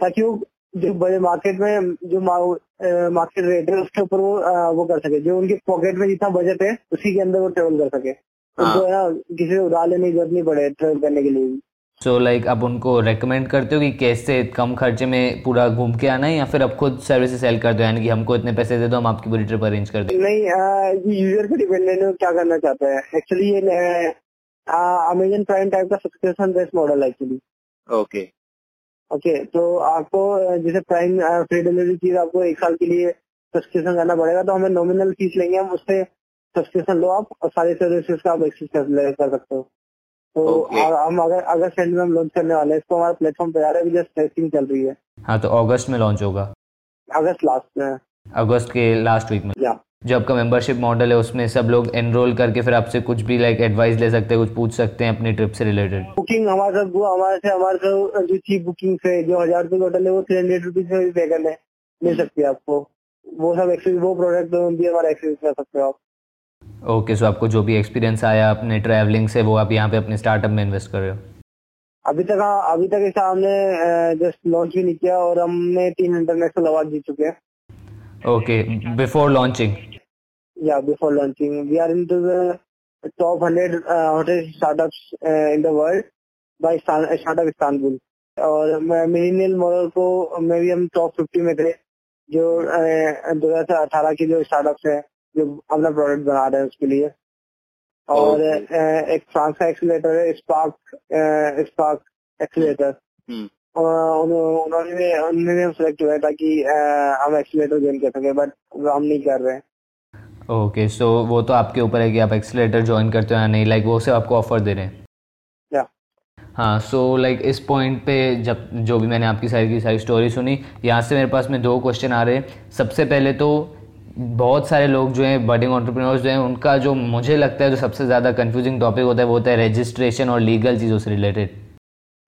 [0.00, 0.38] ताकि वो
[0.74, 4.32] जो बड़े मार्केट में जो मार्केट रेट है उसके ऊपर वो
[4.76, 7.78] वो कर सके। जो उनके पॉकेट में जितना बजट है उसी के अंदर वो ट्रेवल
[7.78, 11.30] कर सके। उनको है ना किसी उधार लेने की ज़रूरत नहीं पड़े ट्रेवल करने के
[11.30, 11.58] लिए।
[12.00, 15.94] सो लाइक like, आप उनको रेकमेंड करते हो कि कैसे कम खर्चे में पूरा घूम
[15.98, 18.52] के आना है या फिर आप खुद सर्विस सेल करते हो यानी कि हमको इतने
[18.52, 20.16] पैसे दे दो हम आपकी पूरी ट्रिप अरेंज कर दें?
[20.18, 24.12] नहीं यूज़र पे डिपेंडेंट है क्या करना चाहता है। एक्चुअली ये
[24.66, 27.40] अमेजन प्राइम टाइप का सब्सक्रिप्शन बेस्ड मॉडल है एक्चुअली
[27.88, 28.22] ओके
[29.10, 30.20] ओके तो आपको
[30.58, 33.10] जैसे प्राइम फ्री डिलीवरी चीज़ आपको एक साल के लिए
[33.54, 36.02] सब्सक्रिप्शन करना पड़ेगा तो हमें नॉमिनल फ़ीस लेंगे हम उससे
[36.54, 39.62] सब्सक्रिप्शन लो आप और सारी सर्विसेज़ का आप एक्सेस कर, कर सकते हो।
[40.36, 40.84] तो Okay.
[40.92, 43.70] हम अगर अगस्त एंड में हम लॉन्च करने वाले हैं इसको हमारे प्लेटफॉर्म पे आ
[43.70, 46.54] रहा है जस्ट टेस्टिंग चल रही है। हाँ तो अगस्त में लॉन्च होगा।
[47.14, 47.98] अगस्त लास्ट में।
[48.34, 49.72] अगस्त के लास्ट वीक में। या।
[50.04, 53.60] जो आपका मेंबरशिप मॉडल है उसमें सब लोग एनरोल करके फिर आपसे कुछ भी लाइक
[53.60, 56.96] एडवाइस ले सकते हैं कुछ पूछ सकते हैं अपनी ट्रिप से रिलेटेड बुकिंग हमारे साथ
[57.04, 60.22] हमारे से हमारे से जो चीप बुकिंग से जो हज़ार रुपए का होटल है वो
[60.22, 61.56] थ्री हंड्रेड रुपीज़ में भी पे करने
[62.02, 62.80] मिल सकती है आपको।
[63.26, 67.48] वो सब एक्सेस वो प्रोडक्ट भी हमारा एक्सेस कर सकते हो आप। ओके सो आपको
[67.48, 70.90] जो भी एक्सपीरियंस आया अपने ट्रैवलिंग से वो आप यहाँ पे अपने स्टार्टअप में इन्वेस्ट
[70.92, 71.18] कर रहे हो।
[72.04, 76.16] अभी तक हाँ अभी तक ऐसा हमने जस्ट लॉन्च भी नहीं किया और हमने तीन
[76.16, 77.36] इंटरनेशनल अवार्ड जीत चुके हैं।
[78.28, 78.62] ओके
[78.96, 79.74] बिफोर लॉन्चिंग
[80.64, 82.58] या before launching we are into the
[83.18, 85.10] top hundred hotel startups
[85.54, 86.04] in the world
[86.62, 87.98] by startup Istanbul
[88.38, 91.72] और मिलीनियल मॉडल को में भी हम टॉप फिफ्टी में थे
[92.30, 92.44] जो
[93.34, 95.00] दो हज़ार अठारह की जो स्टार्टअप्स है
[95.36, 97.10] जो अपना प्रोडक्ट बना रहे हैं उसके लिए।
[98.08, 98.40] और.
[98.40, 100.74] अ, एक फ्रांस का एक्सीलेटर है स्पार्क
[101.66, 102.02] स्पार्क
[102.42, 102.94] एक्सीलेटर
[103.30, 103.44] हम्म
[103.76, 106.50] उन्होंने उन्होंने सेलेक्ट हुआ है ताकि
[107.22, 108.52] हम एक्सीलेटर गेन कर सके बट
[108.88, 109.62] हम नहीं कर रहे हैं।
[110.50, 113.40] ओके okay, सो so वो तो आपके ऊपर है कि आप एक्सीलेटर ज्वाइन करते हो
[113.40, 115.02] या नहीं लाइक वो से आपको ऑफ़र दे रहे हैं?
[116.56, 119.80] हाँ सो so, लाइक like, इस पॉइंट पे जब जो भी मैंने आपकी सारी की
[119.80, 123.32] सारी स्टोरी सुनी यहाँ से मेरे पास में दो क्वेश्चन आ रहे हैं। सबसे पहले
[123.32, 123.48] तो
[124.18, 127.76] बहुत सारे लोग जो हैं बडिंग ऑन्टरप्रीनर्स जो हैं उनका जो मुझे लगता है जो
[127.76, 131.56] सबसे ज़्यादा कंफ्यूजिंग टॉपिक होता है वो होता है रजिस्ट्रेशन और लीगल चीज़ों से रिलेटेड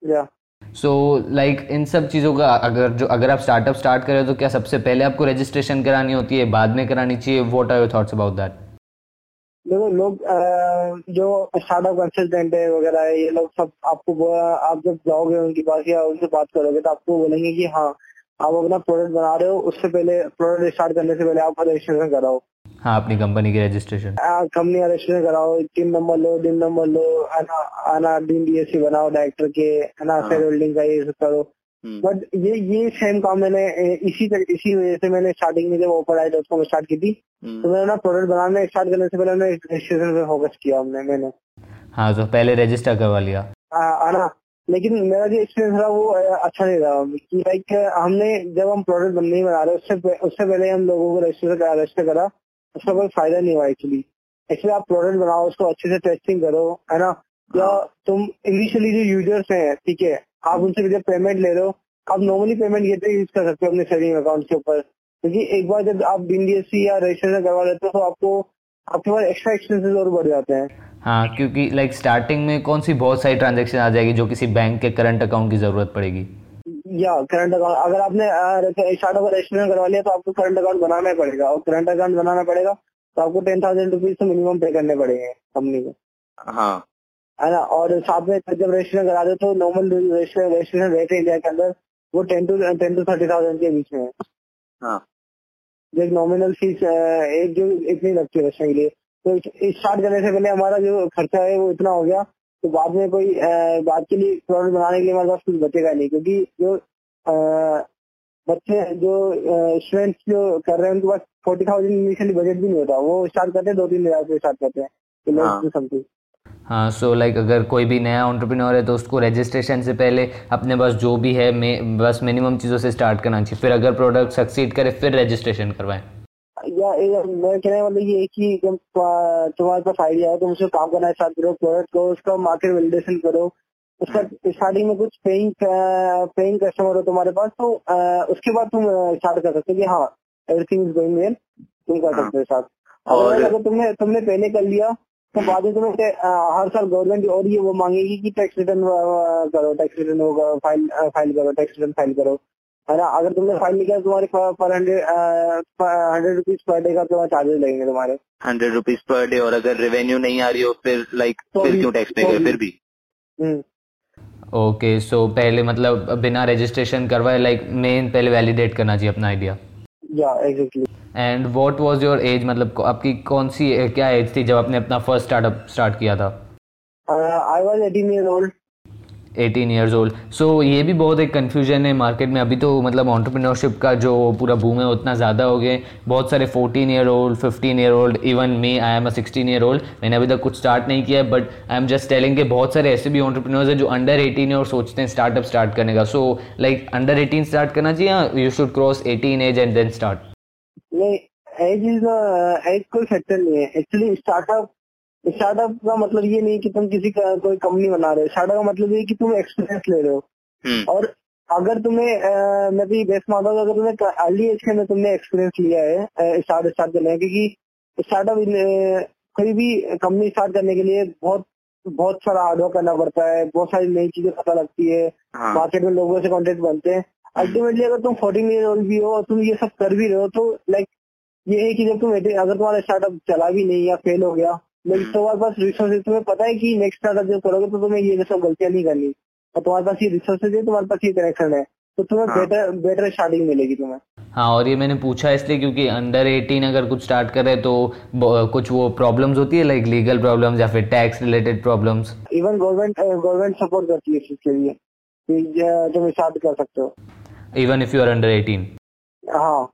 [0.03, 0.27] या
[0.63, 0.91] सो
[1.31, 4.79] लाइक इन सब चीज़ों का अगर जो, अगर आप स्टार्टअप स्टार्ट करें तो क्या सबसे
[4.79, 6.45] पहले आपको रजिस्ट्रेशन करानी होती है?
[6.51, 7.41] बाद में करानी चाहिए?
[7.43, 8.53] What are your thoughts about that
[9.67, 10.19] देखो, लोग
[11.11, 15.85] जो स्टार्टअप कंसल्टेंट है वगैरह है, ये लोग सब आपको आप जब जाओगे उनके पास
[15.89, 17.89] या उनसे बात करोगे तो आपको बोलेंगे कि हाँ
[18.41, 22.11] आप अपना प्रोडक्ट बना रहे हो, उससे पहले प्रोडक्ट स्टार्ट करने से पहले आप रजिस्ट्रेशन
[22.11, 22.41] कराओ।
[22.81, 27.43] हाँ अपनी कंपनी की रजिस्ट्रेशन कंपनी रजिस्ट्रेशन कराओ टीम नंबर लो डिन नंबर लो है
[27.43, 27.61] ना
[27.93, 31.41] आना डीन डीएससी बनाओ डायरेक्टर के है ना हाँ। शेयर होल्डिंग का ये सब करो।
[31.41, 33.65] हम्म, बट ये ये सेम काम मैंने
[34.09, 36.97] इसी तरह इसी वजह से मैंने स्टार्टिंग में जब ओपर आई डॉट कॉम स्टार्ट की
[36.97, 40.57] थी। तो हम्म, मैंने ना प्रोडक्ट बनाने स्टार्ट करने से पहले मैंने रजिस्ट्रेशन पे फोकस
[40.63, 41.31] किया हमने मैंने।
[41.93, 43.41] हाँ तो पहले रजिस्टर करवा लिया।
[43.75, 44.29] है ना
[44.69, 46.07] लेकिन मेरा जो एक्सपीरियंस रहा वो
[46.45, 49.95] अच्छा नहीं रहा। कि लाइक हमने जब हम प्रोडक्ट बनने बना रहे उससे
[50.27, 52.29] उससे पहले हम लोगों को रजिस्टर करा रजिस्टर करा।
[52.77, 54.05] उसका कोई फ़ायदा नहीं हुआ एक्चुअली
[54.51, 57.11] एक्चुअली आप प्रोडक्ट बनाओ उसको अच्छे से टेस्टिंग करो है ना?
[57.51, 57.69] या
[58.07, 60.15] तुम इनिशियली जो यूज़र्स हैं ठीक है
[60.47, 63.71] आप उनसे जब पेमेंट ले रहे हो आप नॉर्मली पेमेंट गेटवे यूज़ कर सकते हो
[63.73, 67.87] अपने सेविंग अकाउंट के ऊपर। क्योंकि एक बार जब आप डीएससी या रजिस्ट्रेशन करवा लेते
[67.87, 68.41] हो तो आपको
[68.87, 70.69] आपके पास एक्स्ट्रा एक्सपेंसेस और बढ़ जाते हैं।
[71.03, 74.81] हाँ क्योंकि लाइक स्टार्टिंग में कौन सी बहुत सारी ट्रांजेक्शन आ जाएगी जो किसी बैंक
[74.81, 76.27] के करंट अकाउंट की ज़रूरत पड़ेगी?
[77.01, 78.27] या करंट अकाउंट अगर आपने
[78.95, 82.17] स्टार्टअप का रजिस्ट्रेशन करवा लिया तो आपको करंट अकाउंट बनाना ही पड़ेगा। और करंट अकाउंट
[82.17, 82.73] बनाना पड़ेगा
[83.17, 85.95] तो आपको टेन थाउज़ेंड रुपीज़ तो मिनिमम पे करने पड़ेंगे कंपनी को।
[86.39, 86.77] हाँ।
[87.39, 87.59] है ना?
[87.59, 91.75] और साथ में जब रजिस्ट्रेशन करा दे तो नॉर्मल रजिस्ट्रेशन रेट है इंडिया के अंदर
[92.15, 94.11] वो ten to ten to thirty thousand के बीच में है।
[94.83, 94.99] हाँ।
[95.93, 100.21] जो एक नॉमिनल फ़ीस एक जो इतनी लगती है रजिस्ट्रेशन के लिए। तो स्टार्ट करने
[100.21, 102.25] से पहले हमारा जो खर्चा है वो इतना हो गया।
[102.67, 103.35] तो बाद में कोई
[103.87, 106.75] बाद के लिए प्रोडक्ट बनाने के लिए हमारे पास कुछ बचेगा नहीं क्योंकि जो
[108.47, 109.13] बच्चे जो
[109.81, 113.27] स्टूडेंट्स जो कर रहे हैं उनके पास फोर्टी थाउज़ेंड इनिशियली बजट भी नहीं होता। वो
[113.27, 116.03] स्टार्ट करते हैं दो तीन हज़ार से स्टार्ट करते हैं। हाँ। समथिंग
[116.67, 120.77] हाँ। सो लाइक अगर कोई भी नया ऑन्टरप्रीनोर है तो उसको रजिस्ट्रेशन से पहले अपने
[120.77, 124.33] पास जो भी है में बस मिनिमम चीज़ों से स्टार्ट करना चाहिए। फिर अगर प्रोडक्ट
[124.33, 126.03] सक्सीड करे फिर रजिस्ट्रेशन करवाएँ।
[126.69, 128.77] या मैं कहने वाला ये है कि जब
[129.59, 133.19] तुम्हारे पास आइडिया है तुम उसको काम करना स्टार्ट करो प्रोडक्ट को उसका मार्केट वेलिडेशन
[133.19, 133.45] करो
[134.01, 137.73] उसका स्टार्टिंग में कुछ पेइंग पेइंग कस्टमर हो तुम्हारे पास तो
[138.33, 140.05] उसके बाद तुम स्टार्ट कर सकते हो कि हाँ
[140.49, 142.67] एवरीथिंग इज़ गोइंग वेल तुम कर हाँ। सकते हो स्टार्ट
[143.07, 144.91] और- और अगर तुमने तुमने पहले कर लिया
[145.35, 148.83] तो बाद में तुम्हें हर साल गवर्नमेंट और ये वो मांगेगी कि टैक्स रिटर्न
[149.55, 152.35] करो टैक्स रिटर्न होगा फ़ाइल फ़ाइल करो टैक्स रिटर्न फ़ाइल करो
[152.89, 153.07] है ना?
[153.19, 155.05] अगर तुमने फ़ाइल नहीं किया तुम्हारे पर hundred
[155.83, 159.77] hundred rupees per day का तुम्हारे चार्जेस लगेंगे तुम्हारे। हंड्रेड रुपीज़ पर डे और अगर
[159.79, 162.57] रेवेन्यू नहीं आ रही हो फिर लाइक तो फिर क्यों टैक्स पे तो गए फिर
[162.57, 162.73] भी।
[163.39, 163.63] हम्म,
[164.59, 169.57] ओके सो पहले मतलब बिना रजिस्ट्रेशन करवाए लाइक मेन पहले वैलिडेट करना चाहिए अपना आइडिया
[170.17, 170.85] या exactly
[171.17, 174.99] and what was your age मतलब आपकी कौन सी क्या एज थी जब आपने अपना
[175.09, 176.29] फ़र्स्ट स्टार्टअप स्टार्ट किया था?
[177.09, 178.53] I was 18 year old
[179.39, 183.09] 18 years old so ये भी बहुत एक कन्फ्यूज़न है मार्केट में। अभी तो मतलब
[183.09, 187.39] ऑन्टरप्रिनरशिप का जो पूरा बूम है, उतना ज़्यादा हो गया बहुत सारे 14 year old
[187.39, 190.57] 15 year old even me I am a 16 year old मैंने अभी तक कुछ
[190.59, 193.69] स्टार्ट नहीं किया है but I am just telling के बहुत सारे ऐसे भी ऑन्टरप्रिनर्स
[193.69, 196.23] हैं जो अंडर 18 है और सोचते हैं स्टार्टअप स्टार्ट करने का। सो
[196.61, 200.19] लाइक अंडर 18 स्टार्ट करना चाहिए या should cross 18 age and then start
[200.95, 201.19] नहीं
[201.63, 202.05] एज इज़
[202.69, 204.69] एज कोई फैक्टर नहीं है। एक्चुअली स्टार्टअप
[205.27, 208.57] स्टार्टअप का मतलब ये नहीं कि तुम किसी का कोई कंपनी बना रहे हो। स्टार्टअप
[208.57, 210.19] का मतलब ये कि तुम एक्सपीरियंस ले रहे हो।
[210.65, 211.13] हम्म। और
[211.51, 215.53] अगर तुम्हें मैं भी बेस्ट मानता हूँ अगर तुम्हें अर्ली एज के अंदर तुमने एक्सपीरियंस
[215.61, 217.57] लिया है स्टार्ट स्टार्ट करने का क्योंकि
[217.99, 218.37] स्टार्टअप
[219.37, 221.45] कोई भी कंपनी स्टार्ट करने के लिए बहुत
[221.87, 225.83] बहुत सारा हार्डवर्क करना पड़ता है। बहुत सारी नई चीज़ें पता लगती है। हाँ। मार्केट
[225.83, 227.05] में लोगों से कॉन्टेक्ट बनते हैं।
[227.37, 230.21] अल्टीमेटली अगर तुम फोर्टीन ईयर ओल्ड भी हो और तुम ये सब कर भी रहे
[230.21, 230.87] हो तो लाइक
[231.47, 234.59] ये है कि जब तुम अगर तुम्हारा स्टार्टअप चला भी नहीं या फेल हो गया
[234.87, 238.25] लेकिन तुम्हारे पास रिसोर्सेज तुम्हें पता है कि नेक्स्ट स्टार्टअप जब करोगे तो तुम्हें ये
[238.25, 239.09] सब गलतियाँ नहीं करनी।
[239.55, 241.63] और तुम्हारे पास ये रिसोर्सेज है तुम्हारे पास ये कनेक्शन है।
[241.99, 243.99] तो तुम्हें। बेटर बेटर स्टार्टिंग मिलेगी तुम्हें।
[244.33, 247.73] हाँ और ये मैंने पूछा इसलिए क्योंकि अंडर 18 अगर कुछ स्टार्ट कर तो
[248.53, 253.01] कुछ वो प्रॉब्लम्स होती है लाइक लीगल प्रॉब्लम्स या फिर tax related problems even government
[253.01, 254.77] government support करती है इस चीज़ के लिए
[255.29, 256.95] कि तुम स्टार्ट कर सकते हो।
[257.59, 258.67] Even if you are under 18
[259.25, 259.65] हाँ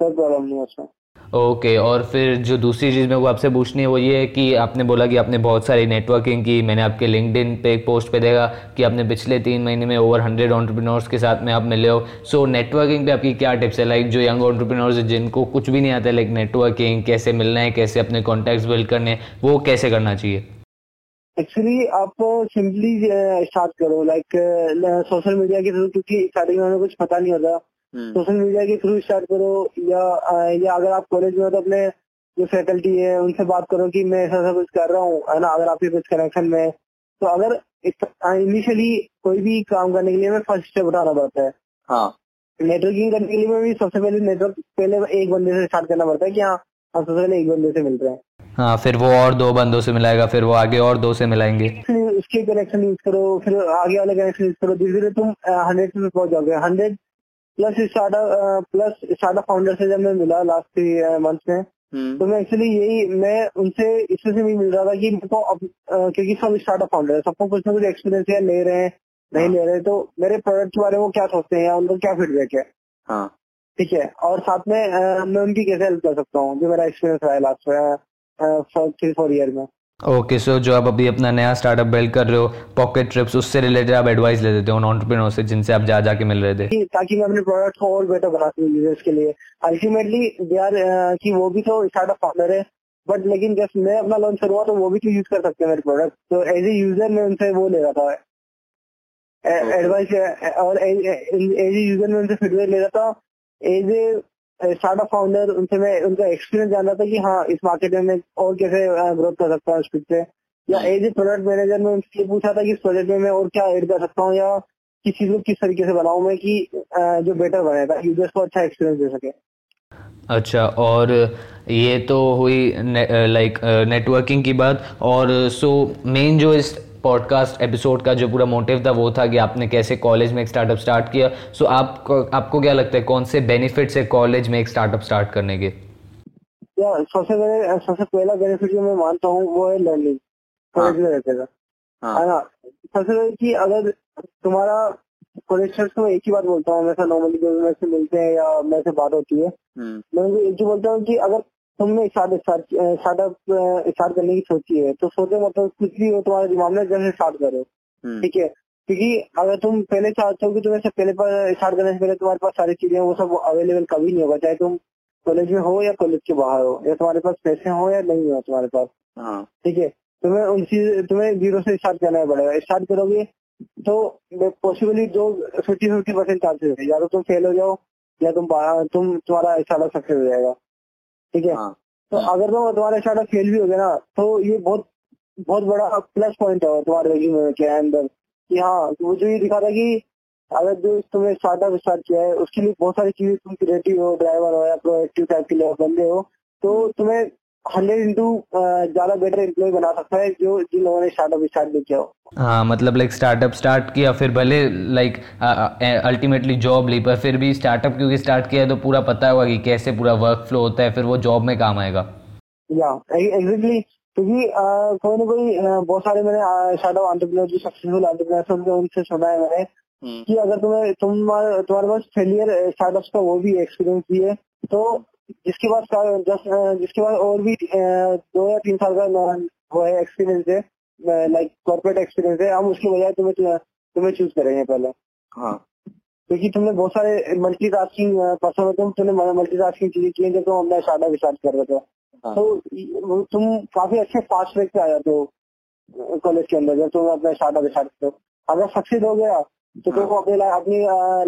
[0.00, 0.86] कोई प्रॉब्लम नहीं उसमें।
[1.34, 4.54] ओके और फिर जो दूसरी चीज़ मेरे को आपसे पूछनी है वो ये है कि
[4.56, 8.20] आपने बोला कि आपने बहुत सारी नेटवर्किंग की, मैंने आपके लिंक्डइन पे एक पोस्ट पे
[8.20, 11.88] देखा कि आपने पिछले तीन महीने में ओवर हंड्रेड ऑन्टरप्रिनर्स के साथ में आप मिले
[11.88, 13.84] हो। सो नेटवर्किंग पे आपकी क्या टिप्स है?
[13.84, 17.70] लाइक जो यंग ऑन्टरप्रिनर्स है, जिनको कुछ भी नहीं आता लाइक नेटवर्किंग कैसे मिलना है,
[17.70, 20.44] कैसे अपने कॉन्टैक्ट्स बिल्ड करने हैं, वो कैसे करना चाहिए?
[21.36, 22.12] एक्चुअली आप
[22.52, 22.98] सिंपली
[23.46, 27.58] स्टार्ट करो लाइक सोशल मीडिया के थ्रू क्योंकि स्टार्टिंग में कुछ पता नहीं होता।
[27.94, 29.52] सोशल मीडिया के थ्रू स्टार्ट करो
[29.88, 30.00] या
[30.52, 31.86] या अगर आप कॉलेज में हो तो अपने
[32.36, 35.38] जो फैकल्टी है उनसे बात करो कि मैं ऐसा ऐसा कुछ कर रहा हूँ है
[35.40, 40.28] ना अगर आपके कुछ कनेक्शन में तो अगर इनिशियली कोई भी काम करने के लिए
[40.28, 41.52] हमें फ़र्स्ट स्टेप उठाना पड़ता है।
[41.88, 42.14] हाँ।
[42.60, 46.24] नेटवर्किंग करने के लिए भी सबसे पहले नेटवर्क पहले एक बंदे से स्टार्ट करना पड़ता
[46.26, 46.54] है कि हाँ
[46.94, 48.20] हम सबसे पहले एक बंदे से मिल रहे हैं।
[48.56, 51.68] हाँ फिर वो और दो बंदों से मिलाएगा फिर वो आगे और दो से मिलाएँगे।
[51.86, 55.90] फिर उसके कनेक्शन यूज़ करो फिर आगे वाले कनेक्शन यूज़ करो धीरे धीरे तुम हंड्रेड
[55.90, 56.96] पे पहुँच जाओगे। Hundred
[57.58, 60.78] plus startup plus startup founder से जब मैं मिला लास्ट
[61.22, 64.94] मंथ में हम्म, तो मैं एक्चुअली यही मैं उनसे इसमें से भी मिल रहा था
[64.94, 65.58] कि मेरे को अब,
[65.90, 68.92] क्योंकि सब स्टार्टअप फाउंडर है सबको कुछ ना कुछ एक्सपीरियंस है ले रहे हैं
[69.32, 71.94] नहीं ले रहे तो मेरे प्रोडक्ट के बारे में वो क्या सोचते हैं या उनका
[71.94, 72.64] क्या फीडबैक है?
[73.08, 73.26] हाँ।
[73.78, 74.88] ठीक है और साथ में
[75.26, 77.70] मैं उनकी कैसे हेल्प कर सकता हूँ जो मेरा एक्सपीरियंस रहा है लास्ट
[78.90, 79.66] थ्री फोर ईयर में?
[80.00, 83.10] ओके okay, सो so जो आप अभी अपना नया स्टार्टअप बिल्ड कर रहे हो पॉकेट
[83.12, 86.44] ट्रिप्स उससे रिलेटेड आप एडवाइस ले देते हो ऑन्टरप्रिनर से जिनसे आप जा जाके मिल
[86.44, 89.32] रहे थे। ताकि मैं अपने प्रोडक्ट को और बेटर बना सकूँ यूज़र्स के लिए।
[89.68, 92.60] अल्टीमेटली दे आर कि वो भी तो स्टार्टअप फाउंडर है
[93.08, 95.68] बट लेकिन जब मैं अपना लॉन्च करूँगा तो वो भी तो यूज़ कर सकते हैं
[95.70, 98.12] मेरे प्रोडक्ट तो एज ए यूज़र मैं उनसे वो ले रहा था
[99.78, 103.20] एडवाइस और एज ए यूज़र में उनसे फीडबैक ले रहा था
[103.60, 104.20] एज ए
[104.60, 108.18] स्टार्टअप फाउंडर उनसे मैं उनका एक्सपीरियंस जान रहा था कि हाँ इस मार्केट में मैं
[108.44, 110.20] और कैसे ग्रोथ कर सकता हूँ स्पीड से
[110.68, 113.30] या एज ए प्रोडक्ट मैनेजर में उनसे ये पूछा था कि इस प्रोजेक्ट में मैं
[113.30, 114.56] और क्या ऐड कर सकता हूँ या
[115.04, 116.66] किस चीज़ को किस तरीके से बनाऊँ मैं कि
[117.26, 119.30] जो बेटर बने ताकि यूज़र्स को अच्छा एक्सपीरियंस दे सके।
[120.30, 121.12] अच्छा और
[121.70, 125.70] ये तो हुई ने, लाइक नेटवर्किंग की बात। और सो
[126.06, 126.76] मेन जो इस
[127.08, 130.48] पॉडकास्ट एपिसोड का जो पूरा मोटिव था वो था कि आपने कैसे कॉलेज में एक
[130.48, 134.58] स्टार्टअप स्टार्ट किया। सो आपको आपको क्या लगता है कौन से बेनिफिट्स है कॉलेज में
[134.60, 135.66] एक स्टार्टअप स्टार्ट करने के?
[136.78, 140.18] या सबसे पहले सबसे पहला बेनिफिट जो मैं मानता हूँ वो है लर्निंग
[140.74, 141.46] कॉलेज में रहते का
[142.02, 142.38] हाँ। है ना?
[142.66, 143.90] सबसे पहले कि अगर
[144.44, 144.76] तुम्हारा
[145.48, 148.60] कॉलेज को एक ही बात बोलता हूँ हमेशा नॉर्मली जो मेरे से मिलते हैं या
[148.62, 151.42] मेरे से बात होती है। हम्म, मैं उनको एक ही बोलता हूँ कि अगर
[151.78, 156.84] तुमने स्टार्ट करने की सोची है। तो सोचो मतलब कुछ भी हो तुम्हारे दिमाग में
[156.84, 157.66] जैसे स्टार्ट करो।
[158.04, 158.54] हम्म, ठीक है?
[158.88, 162.14] क्योंकि अगर तुम पहले चाहते हो कि तुम्हें से पहले पर स्टार्ट करने से पहले
[162.14, 164.78] तुम्हारे पास सारी चीज़ें वो सब अवेलेबल कभी नहीं होगा। चाहे तुम
[165.26, 168.32] कॉलेज में हो या कॉलेज के बाहर हो या तुम्हारे पास पैसे हो या नहीं
[168.32, 169.92] हो तुम्हारे पास। हाँ। ठीक है?
[170.22, 173.28] तुम्हें उन चीज़ तुम्हें ज़ीरो से स्टार्ट करना पड़ेगा। स्टार्ट करोगे
[173.86, 174.20] तो
[174.62, 177.76] पॉसिबली जो फिफ्टी फिफ्टी परसेंट चांसेस है। या तो तुम फेल हो जाओ
[178.20, 178.46] या तुम
[178.92, 180.54] तुम तुम्हारा स्टार्टअप सक्सेस हो जाएगा।
[181.34, 181.54] ठीक है?
[181.54, 181.74] हाँ।
[182.12, 184.88] तो अगर तो तुम्हारा स्टार्टअप फेल भी हो गया ना तो ये बहुत
[185.48, 188.06] बहुत बड़ा प्लस पॉइंट है तुम्हारे रेज्यूमे के अंदर।
[188.50, 190.02] कि हाँ वो जो ये दिखा रहा है कि
[190.50, 194.14] अगर जो तुमने स्टार्टअप स्टार्ट किया है उसके लिए बहुत सारी चीज़ें तुम क्रिएटिव हो
[194.16, 196.22] ड्राइवर हो या प्रोएक्टिव टाइप के लिए बंदे हो
[196.62, 197.24] तो तुम्हें
[197.64, 201.82] हंड्रेड इंटू ज़्यादा बेटर एम्प्लॉय बना सकता है जो जिन लोगों ने स्टार्टअप स्टार्ट नहीं
[201.82, 204.62] किया हो। हाँ मतलब लाइक स्टार्टअप स्टार्ट किया फिर भले
[204.94, 205.18] लाइक
[206.04, 209.44] अल्टीमेटली जॉब ली पर फिर भी स्टार्टअप क्योंकि स्टार्ट किया है तो पूरा पता होगा
[209.44, 212.00] कि कैसे पूरा वर्क फ्लो होता है फिर वो जॉब में काम आएगा।
[212.70, 214.50] या एग्जैक्टली क्योंकि
[215.02, 219.62] कोई ना कोई बहुत सारे मैंने स्टार्टअप आंट्रप्रनर जो सक्सेसफुल आंट्रप्रनर उनसे सुना है मैंने
[220.02, 224.34] हम्म। कि अगर तुम्हें तुम तुम्हारे पास फेलियर स्टार्टअप्स का वो भी एक्सपीरियंस भी है
[224.70, 224.82] तो
[225.30, 225.84] जिसके पास
[226.78, 229.06] जिसके पास और भी दो या तीन साल का
[229.74, 233.58] वो है एक्सपीरियंस है लाइक कॉर्पोरेट एक्सपीरियंस है हम उसकी बजाय तुम्हें
[233.96, 234.88] तुम्हें चूज़ करेंगे पहले।
[235.32, 235.64] हाँ।
[236.30, 240.40] क्योंकि तुमने बहुत सारे मल्टी टास्किंग पर्सन होते हैं तुमने मल्टी टास्किंग चीज़ें की जो
[240.40, 241.74] तुम अपना स्टार्टअप स्टार्ट कर रहे थे
[242.24, 246.88] हाँ। तो तुम काफ़ी अच्छे फास्ट ट्रैक पे आ जाते हो कॉलेज के अंदर जब
[246.88, 248.18] तुम अपना स्टार्टअप स्टार्ट करते हो
[248.48, 249.40] अगर सक्सेस हो गया
[249.76, 250.78] तो तुम हाँ। अपने अपनी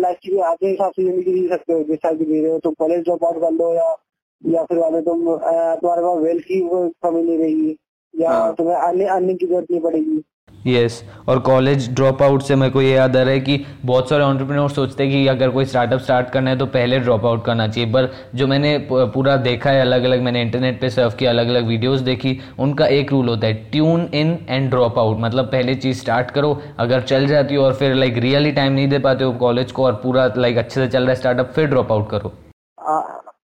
[0.03, 2.59] लाइफ की अपने हिसाब से ज़िंदगी जी सकते हो जिस टाइप की जी रहे हो
[2.59, 3.95] तुम कॉलेज ड्रॉप आउट कर लो या
[4.43, 6.61] या फिर वाले तुम तुम्हारे पास वेल्थ की
[7.03, 7.76] कमी नहीं रहेगी
[8.14, 10.22] या हाँ। तुम्हें अर्निंग की ज़रूरत नहीं पड़ेगी
[10.66, 11.28] यस yes.
[11.28, 14.24] और कॉलेज ड्रॉप आउट से मेरे को ये याद आ रहा है कि बहुत सारे
[14.24, 17.66] ऑन्टरप्रेन्योर सोचते हैं कि अगर कोई स्टार्टअप स्टार्ट करना है तो पहले ड्रॉप आउट करना
[17.68, 21.48] चाहिए। पर जो मैंने पूरा देखा है अलग अलग मैंने इंटरनेट पे सर्व किया अलग
[21.48, 25.74] अलग वीडियोस देखी उनका एक रूल होता है tune in and drop out मतलब पहले
[25.76, 29.24] चीज़ स्टार्ट करो अगर चल जाती हो और फिर लाइक रियली टाइम नहीं दे पाते
[29.24, 32.11] हो कॉलेज को और पूरा लाइक अच्छे से चल रहा है स्टार्टअप फिर ड्रॉप आउट
[32.11, 32.32] करो।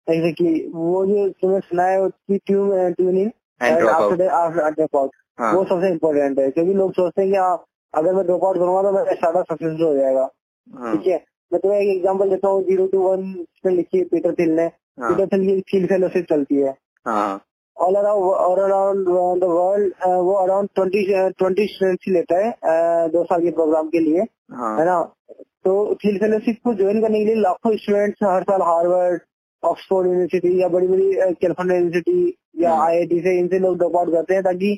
[0.08, 5.53] एग्जैक्टली वो जो तुम्हें सुना है tune tune in after after drop out हाँ.
[5.55, 7.64] वो सबसे इम्पोर्टेंट है क्योंकि लोग सोचते हैं कि हाँ
[7.95, 10.28] अगर मैं ड्रॉप आउट करूँगा तो मेरा स्टार्टअप सक्सेसफुल हो जाएगा
[10.68, 13.20] हाँ। ठीक है मैं तुम्हें एक एग्जांपल देता हूँ ज़ीरो टू वन
[13.66, 15.11] में लिखी है पीटर थिल ने हाँ.
[15.11, 16.74] पीटर थिल की फ़ील्ड फेलोशिप चलती है
[17.76, 23.24] all around around the world वो अराउंड ट्वेंटी ट्वेंटी स्टूडेंट्स ही लेता है uh, दो
[23.24, 24.22] साल के प्रोग्राम के लिए
[24.53, 24.78] हाँ.
[24.78, 25.01] है ना
[25.64, 29.20] तो फ़ील्ड फेलोशिप को ज्वाइन करने के लिए लाखों स्टूडेंट्स हर साल हार्वर्ड
[29.62, 34.34] ऑक्सफोर्ड यूनिवर्सिटी या बड़ी बड़ी कैलिफ़ोर्निया यूनिवर्सिटी या आईआईटी से इनसे लोग ड्रॉप आउट करते
[34.34, 34.70] हैं ताकि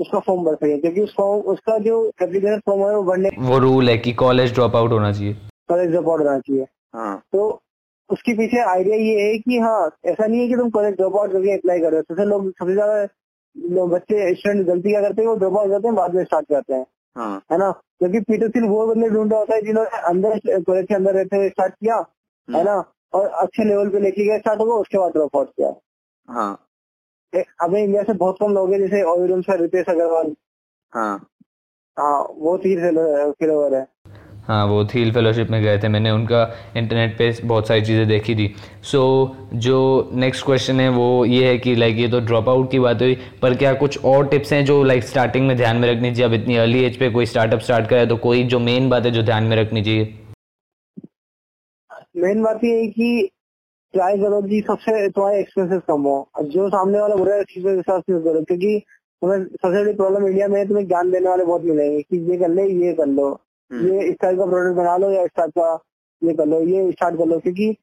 [0.00, 3.58] उसका फॉर्म भर सके क्योंकि उस फॉर्म उसका जो एप्लीकेशन फॉर्म है वो भरने वो
[3.58, 5.34] रूल है कि कॉलेज ड्रॉप आउट होना चाहिए।
[5.68, 7.48] कॉलेज ड्रॉप आउट होना चाहिए। हाँ। तो
[8.10, 11.32] उसके पीछे आइडिया ये है कि हाँ ऐसा नहीं है कि तुम कॉलेज ड्रॉप आउट
[11.32, 15.28] करके अप्लाई कर रहे हो। सबसे लोग सबसे ज़्यादा बच्चे स्टूडेंट गलती क्या करते हैं
[15.28, 16.86] वो ड्रॉप आउट करते हैं बाद में स्टार्ट करते हैं।
[17.16, 17.70] हाँ। है ना?
[17.98, 21.48] क्योंकि पीटर सिंह वो बंदे ढूंढा होता है जिन्होंने अंदर कॉलेज के अंदर रहते हुए
[21.48, 22.82] स्टार्ट किया है हाँ। ना?
[23.14, 25.72] और अच्छे लेवल पे लेके गए स्टार्ट होगा उसके बाद ड्रॉप आउट किया।
[26.28, 26.52] हाँ।
[27.32, 30.34] अभी इंडिया से बहुत कम लोग हैं जैसे ऑरियम से रितेश अग्रवाल।
[30.92, 31.16] हाँ।
[31.96, 32.80] हाँ वो थील
[33.32, 33.86] फेलोवर है
[34.46, 36.42] हाँ। वो थील फेलोशिप में गए थे। मैंने उनका
[36.76, 38.48] इंटरनेट पे बहुत सारी चीज़ें देखी थी।
[38.82, 42.70] सो so, जो नेक्स्ट क्वेश्चन है वो ये है कि लाइक ये तो ड्रॉप आउट
[42.70, 45.88] की बात हुई पर क्या कुछ और टिप्स हैं जो लाइक स्टार्टिंग में ध्यान में
[45.90, 46.24] रखनी चाहिए?
[46.24, 49.10] अब इतनी अर्ली एज पे कोई स्टार्टअप स्टार्ट करे तो कोई जो मेन बात है
[49.10, 50.14] जो ध्यान में रखनी चाहिए?
[52.16, 53.30] मेन बात ये है कि
[53.94, 58.82] ट्राई करो कि सबसे तुम्हारे एक्सपेंसेस कम हो। जो सामने वाला बुरा एक्सपेंसेस करो क्योंकि
[59.22, 62.48] तुम्हें सबसे बड़ी प्रॉब्लम इंडिया में तुम्हें ज्ञान देने वाले बहुत मिलेंगे कि ये कर
[62.48, 63.28] ले ये कर लो।
[63.70, 65.72] हम्म। ये इस टाइप का प्रोडक्ट बना लो या इस टाइप का
[66.22, 67.76] ये कर लो ये स्टार्ट कर लो क्योंकि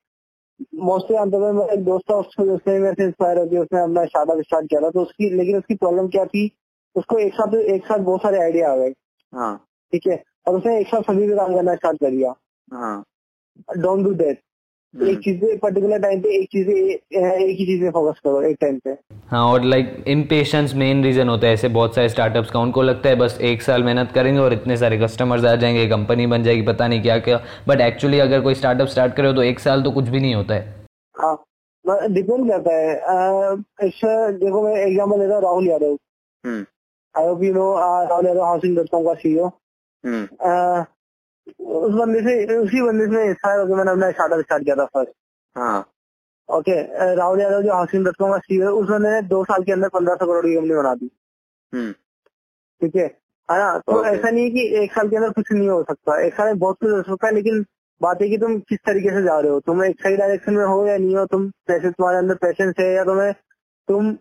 [0.82, 4.70] मोस्टली अंत में एक दोस्त था उसने मेरे से इंस्पायर होकर उसने अपना स्टार्टअप स्टार्ट
[4.70, 6.50] किया था तो उसकी लेकिन उसकी प्रॉब्लम क्या थी
[6.96, 8.94] उसको एक साथ एक साथ बहुत सारे आइडिया आ गए।
[9.34, 9.56] हाँ।
[9.94, 10.24] ठीक है?
[10.48, 12.34] और उसने एक साथ सभी पे काम करना स्टार्ट कर दिया।
[12.74, 13.04] हाँ।
[13.78, 14.40] डोंट डू दैट
[14.94, 18.78] एक। चीज़ पर्टिकुलर टाइम पे एक चीज़ एक ही चीज़ पे फोकस करो एक टाइम
[18.86, 18.92] पे।
[19.30, 23.10] हाँ और लाइक इम्पेशंस मेन रीजन होता है ऐसे बहुत सारे स्टार्टअप्स का उनको लगता
[23.10, 26.62] है बस एक साल मेहनत करेंगे और इतने सारे कस्टमर्स आ जाएँगे कंपनी बन जाएगी
[26.64, 29.92] पता नहीं क्या क्या। बट एक्चुअली अगर कोई स्टार्टअप स्टार्ट करे तो एक साल तो
[29.92, 30.86] कुछ भी नहीं होता है।
[31.16, 31.38] हाँ
[31.86, 32.96] डिपेंड करता है।
[34.34, 35.98] देखो मैं एग्ज़ाम्पल लेता हूँ Rahul Yadav.
[37.16, 39.48] I hope you know Rahul Yadav housing dot com का सीईओ
[41.60, 45.12] उस बंदे से उसी बंदे से इंस्पायर होकर मैंने अपना स्टार्टअप स्टार्ट किया था फ़र्स्ट
[45.56, 45.80] हाँ।
[46.50, 46.82] ओके
[47.16, 49.90] राहुल यादव जो हाउसिंग डॉट कॉम का सीईओ उस बंदे ने दो साल के अंदर
[49.90, 51.10] पंद्रह सौ करोड़ की कंपनी बना दी।
[51.74, 51.92] हम्म।
[52.82, 53.06] ठीक है?
[53.50, 53.78] है ना?
[53.80, 56.48] तो ऐसा नहीं है कि एक साल के अंदर कुछ नहीं हो सकता। एक साल
[56.48, 57.66] में बहुत कुछ हो सकता है लेकिन
[58.02, 59.60] बात है कि तुम किस तरीके से जा रहे हो?
[59.60, 61.26] तुम एक सही डायरेक्शन में हो या नहीं हो?
[61.26, 63.34] तुम पैसे तुम्हारे अंदर पैसेंस है या तुम्हें
[63.88, 64.18] तुम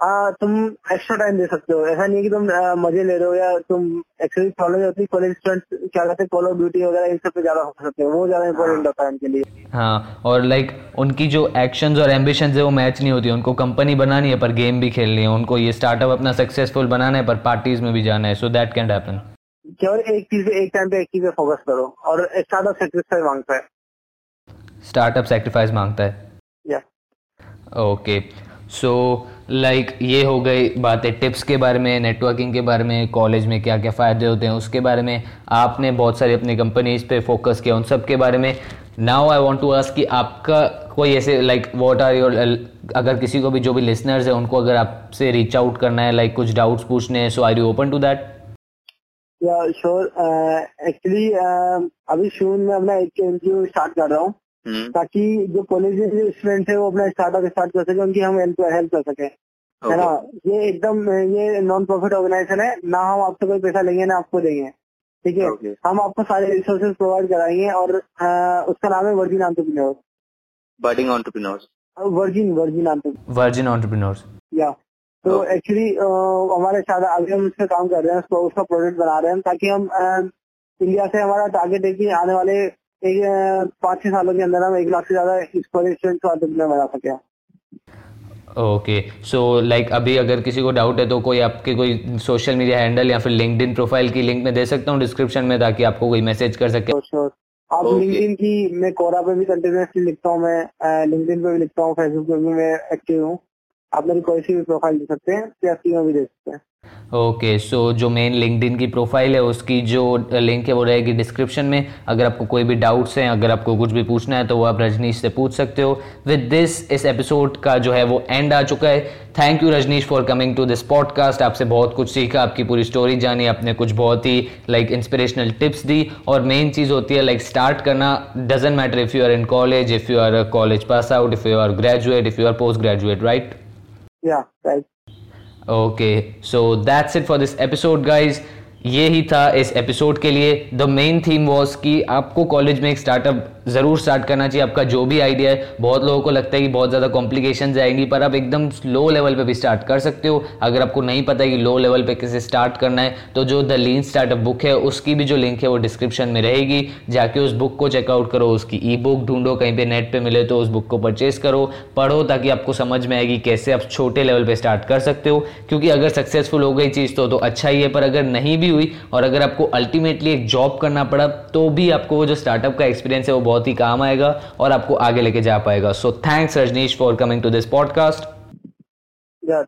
[0.00, 0.54] आ, तुम
[0.92, 3.34] एक्स्ट्रा टाइम दे सकते हो। ऐसा नहीं है कि तुम आ, मज़े ले रहे हो
[3.34, 3.84] या तुम
[4.24, 7.30] एक्चुअली प्रॉब्लम होती है। कॉलेज स्टूडेंट क्या कहते हैं कॉल ऑफ़ ड्यूटी वगैरह इन सब
[7.34, 10.72] पे ज़्यादा हो सकते हैं। वो ज़्यादा इंपॉर्टेंट होता है उनके लिए। हाँ और लाइक
[10.98, 14.52] उनकी जो एक्शन और एम्बिशन है वो मैच नहीं होती। उनको कंपनी बनानी है पर
[14.52, 18.02] गेम भी खेलनी है। उनको ये स्टार्टअप अपना सक्सेसफुल बनाना है पर पार्टीज़ में भी
[18.02, 19.20] जाना है। सो दैट कैन हैपन
[19.80, 23.54] केवल एक चीज़ एक टाइम पे एक चीज़ पे फोकस करो। और स्टार्टअप सेक्रीफाइस माँगता
[23.54, 23.62] है।
[24.84, 26.32] स्टार्टअप सेक्रीफाइस माँगता है?
[26.66, 26.80] या
[27.82, 32.60] okay so so, like like, ये हो गई बातें टिप्स के बारे में नेटवर्किंग के
[32.60, 35.22] बारे में कॉलेज में क्या क्या फ़ायदे होते हैं उसके बारे में।
[35.52, 38.54] आपने बहुत सारी अपनी कंपनीज़ पे फोकस किया उन सब के बारे में।
[39.00, 40.60] Now I want to ask कि आपका
[40.94, 42.34] कोई ऐसे लाइक व्हाट आर योर
[42.96, 46.12] अगर किसी को भी जो भी लिसनर्स है उनको अगर आपसे रीच आउट करना है
[46.12, 48.32] लाइक like, कुछ डाउट्स पूछने हैं so are you open to that
[49.40, 50.06] या श्योर
[50.88, 51.28] एक्चुअली
[52.10, 54.34] अभी शून में अपना एक एनजीओ स्टार्ट कर रहा हूँ।
[54.66, 58.60] ताकि जो कॉलेज के स्टूडेंट है वो अपना स्टार्टअप स्टार्ट कर सके उनकी हम हेल्प
[58.72, 59.24] हेल्प कर सके।
[59.82, 60.06] है ना?
[60.46, 64.40] ये एकदम ये नॉन प्रॉफिट ऑर्गेनाइजेशन है ना हम आपसे कोई पैसा लेंगे ना आपको
[64.40, 64.70] देंगे।
[65.24, 65.74] ठीक है?
[65.86, 67.96] हम आपको सारे रिसोर्सेज प्रोवाइड कराएँगे और
[68.70, 69.96] उसका नाम है virgin entrepreneurs
[70.80, 72.88] budding entrepreneurs virgin virgin
[73.30, 74.70] virgin entrepreneurs या
[75.24, 75.88] तो एक्चुअली
[76.54, 79.40] हमारे साथ अभी हम इसमें काम कर रहे हैं उसका उसका प्रोजेक्ट बना रहे हैं
[79.40, 79.82] ताकि हम
[80.80, 82.56] इंडिया से हमारा टारगेट है कि आने वाले
[83.04, 86.68] एक पाँच छह सालों के अंदर हम एक लाख से ज़्यादा स्टूडेंट को आदत में
[86.68, 87.16] बना सके।
[88.62, 92.78] ओके सो लाइक अभी अगर किसी को डाउट है तो कोई आपके कोई सोशल मीडिया
[92.80, 96.08] हैंडल या फिर लिंक्डइन प्रोफ़ाइल की लिंक में दे सकता हूँ डिस्क्रिप्शन में ताकि आपको
[96.08, 97.98] कोई मैसेज कर सके। आप okay.
[98.00, 101.94] लिंक्डइन की मैं कोरा पे भी कंटिन्यूसली लिखता हूँ मैं लिंक्डइन पे भी लिखता हूँ
[101.94, 103.38] फेसबुक पे भी मैं एक्टिव हूँ।
[103.94, 106.60] आप मेरी कोई सी भी प्रोफ़ाइल दे सकते हैं या में भी दे सकते हैं।
[107.14, 111.64] ओके सो जो मेन लिंकड की प्रोफ़ाइल है उसकी जो लिंक है वो रहेगी डिस्क्रिप्शन
[111.64, 114.64] में। अगर आपको कोई भी डाउट्स हैं अगर आपको कुछ भी पूछना है तो वो
[114.64, 118.52] आप रजनीश से पूछ सकते हो। विद दिस इस एपिसोड का जो है वो एंड
[118.52, 119.00] आ चुका है।
[119.38, 123.16] Thank you Rajneesh for coming to this podcast आपसे बहुत कुछ सीखा आपकी पूरी स्टोरी
[123.16, 127.38] जानी आपने कुछ बहुत ही लाइक इंस्पिरेशनल टिप्स दी। और मेन चीज़ होती है लाइक
[127.38, 131.12] like, स्टार्ट करना। Doesn't matter if you are in college if you are college pass
[131.12, 133.54] out if you are graduate if you are post graduate right
[135.72, 138.40] okay so that's it for this episode guys
[138.86, 142.90] ये ही था इस episode के लिए the main theme was कि आपको college में
[142.90, 146.56] एक स्टार्टअप ज़रूर स्टार्ट करना चाहिए। आपका जो भी आइडिया है बहुत लोगों को लगता
[146.56, 149.98] है कि बहुत ज़्यादा कॉम्प्लिकेशन आएँगी पर आप एकदम लो लेवल पे भी स्टार्ट कर
[149.98, 153.14] सकते हो। अगर आपको नहीं पता है कि लो लेवल पे कैसे स्टार्ट करना है
[153.34, 156.40] तो जो द लीन स्टार्टअप बुक है उसकी भी जो लिंक है वो डिस्क्रिप्शन में
[156.42, 160.20] रहेगी। जाके उस बुक को चेकआउट करो उसकी ई बुक ढूंढो कहीं पर नेट पर
[160.20, 163.88] मिले तो उस बुक को परचेज करो। पढ़ो ताकि आपको समझ में आएगी कैसे आप
[163.90, 165.38] छोटे लेवल पर स्टार्ट कर सकते हो।
[165.68, 168.68] क्योंकि अगर सक्सेसफुल हो गई चीज़ तो, तो अच्छा ही है पर अगर नहीं भी
[168.68, 172.78] हुई और अगर आपको अल्टीमेटली एक जॉब करना पड़ा तो भी आपको वो जो स्टार्टअप
[172.78, 174.30] का एक्सपीरियंस है वो बहुत बहुत ही काम आएगा
[174.60, 178.32] और आपको आगे लेके जा पाएगा। So thanks Rajneesh for coming to this podcast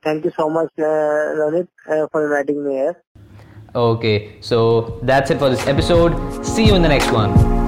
[0.06, 1.66] thank you so much Ranit
[2.12, 2.88] for inviting me
[3.80, 4.58] okay so
[5.04, 7.64] that's it for this episode see you in the next one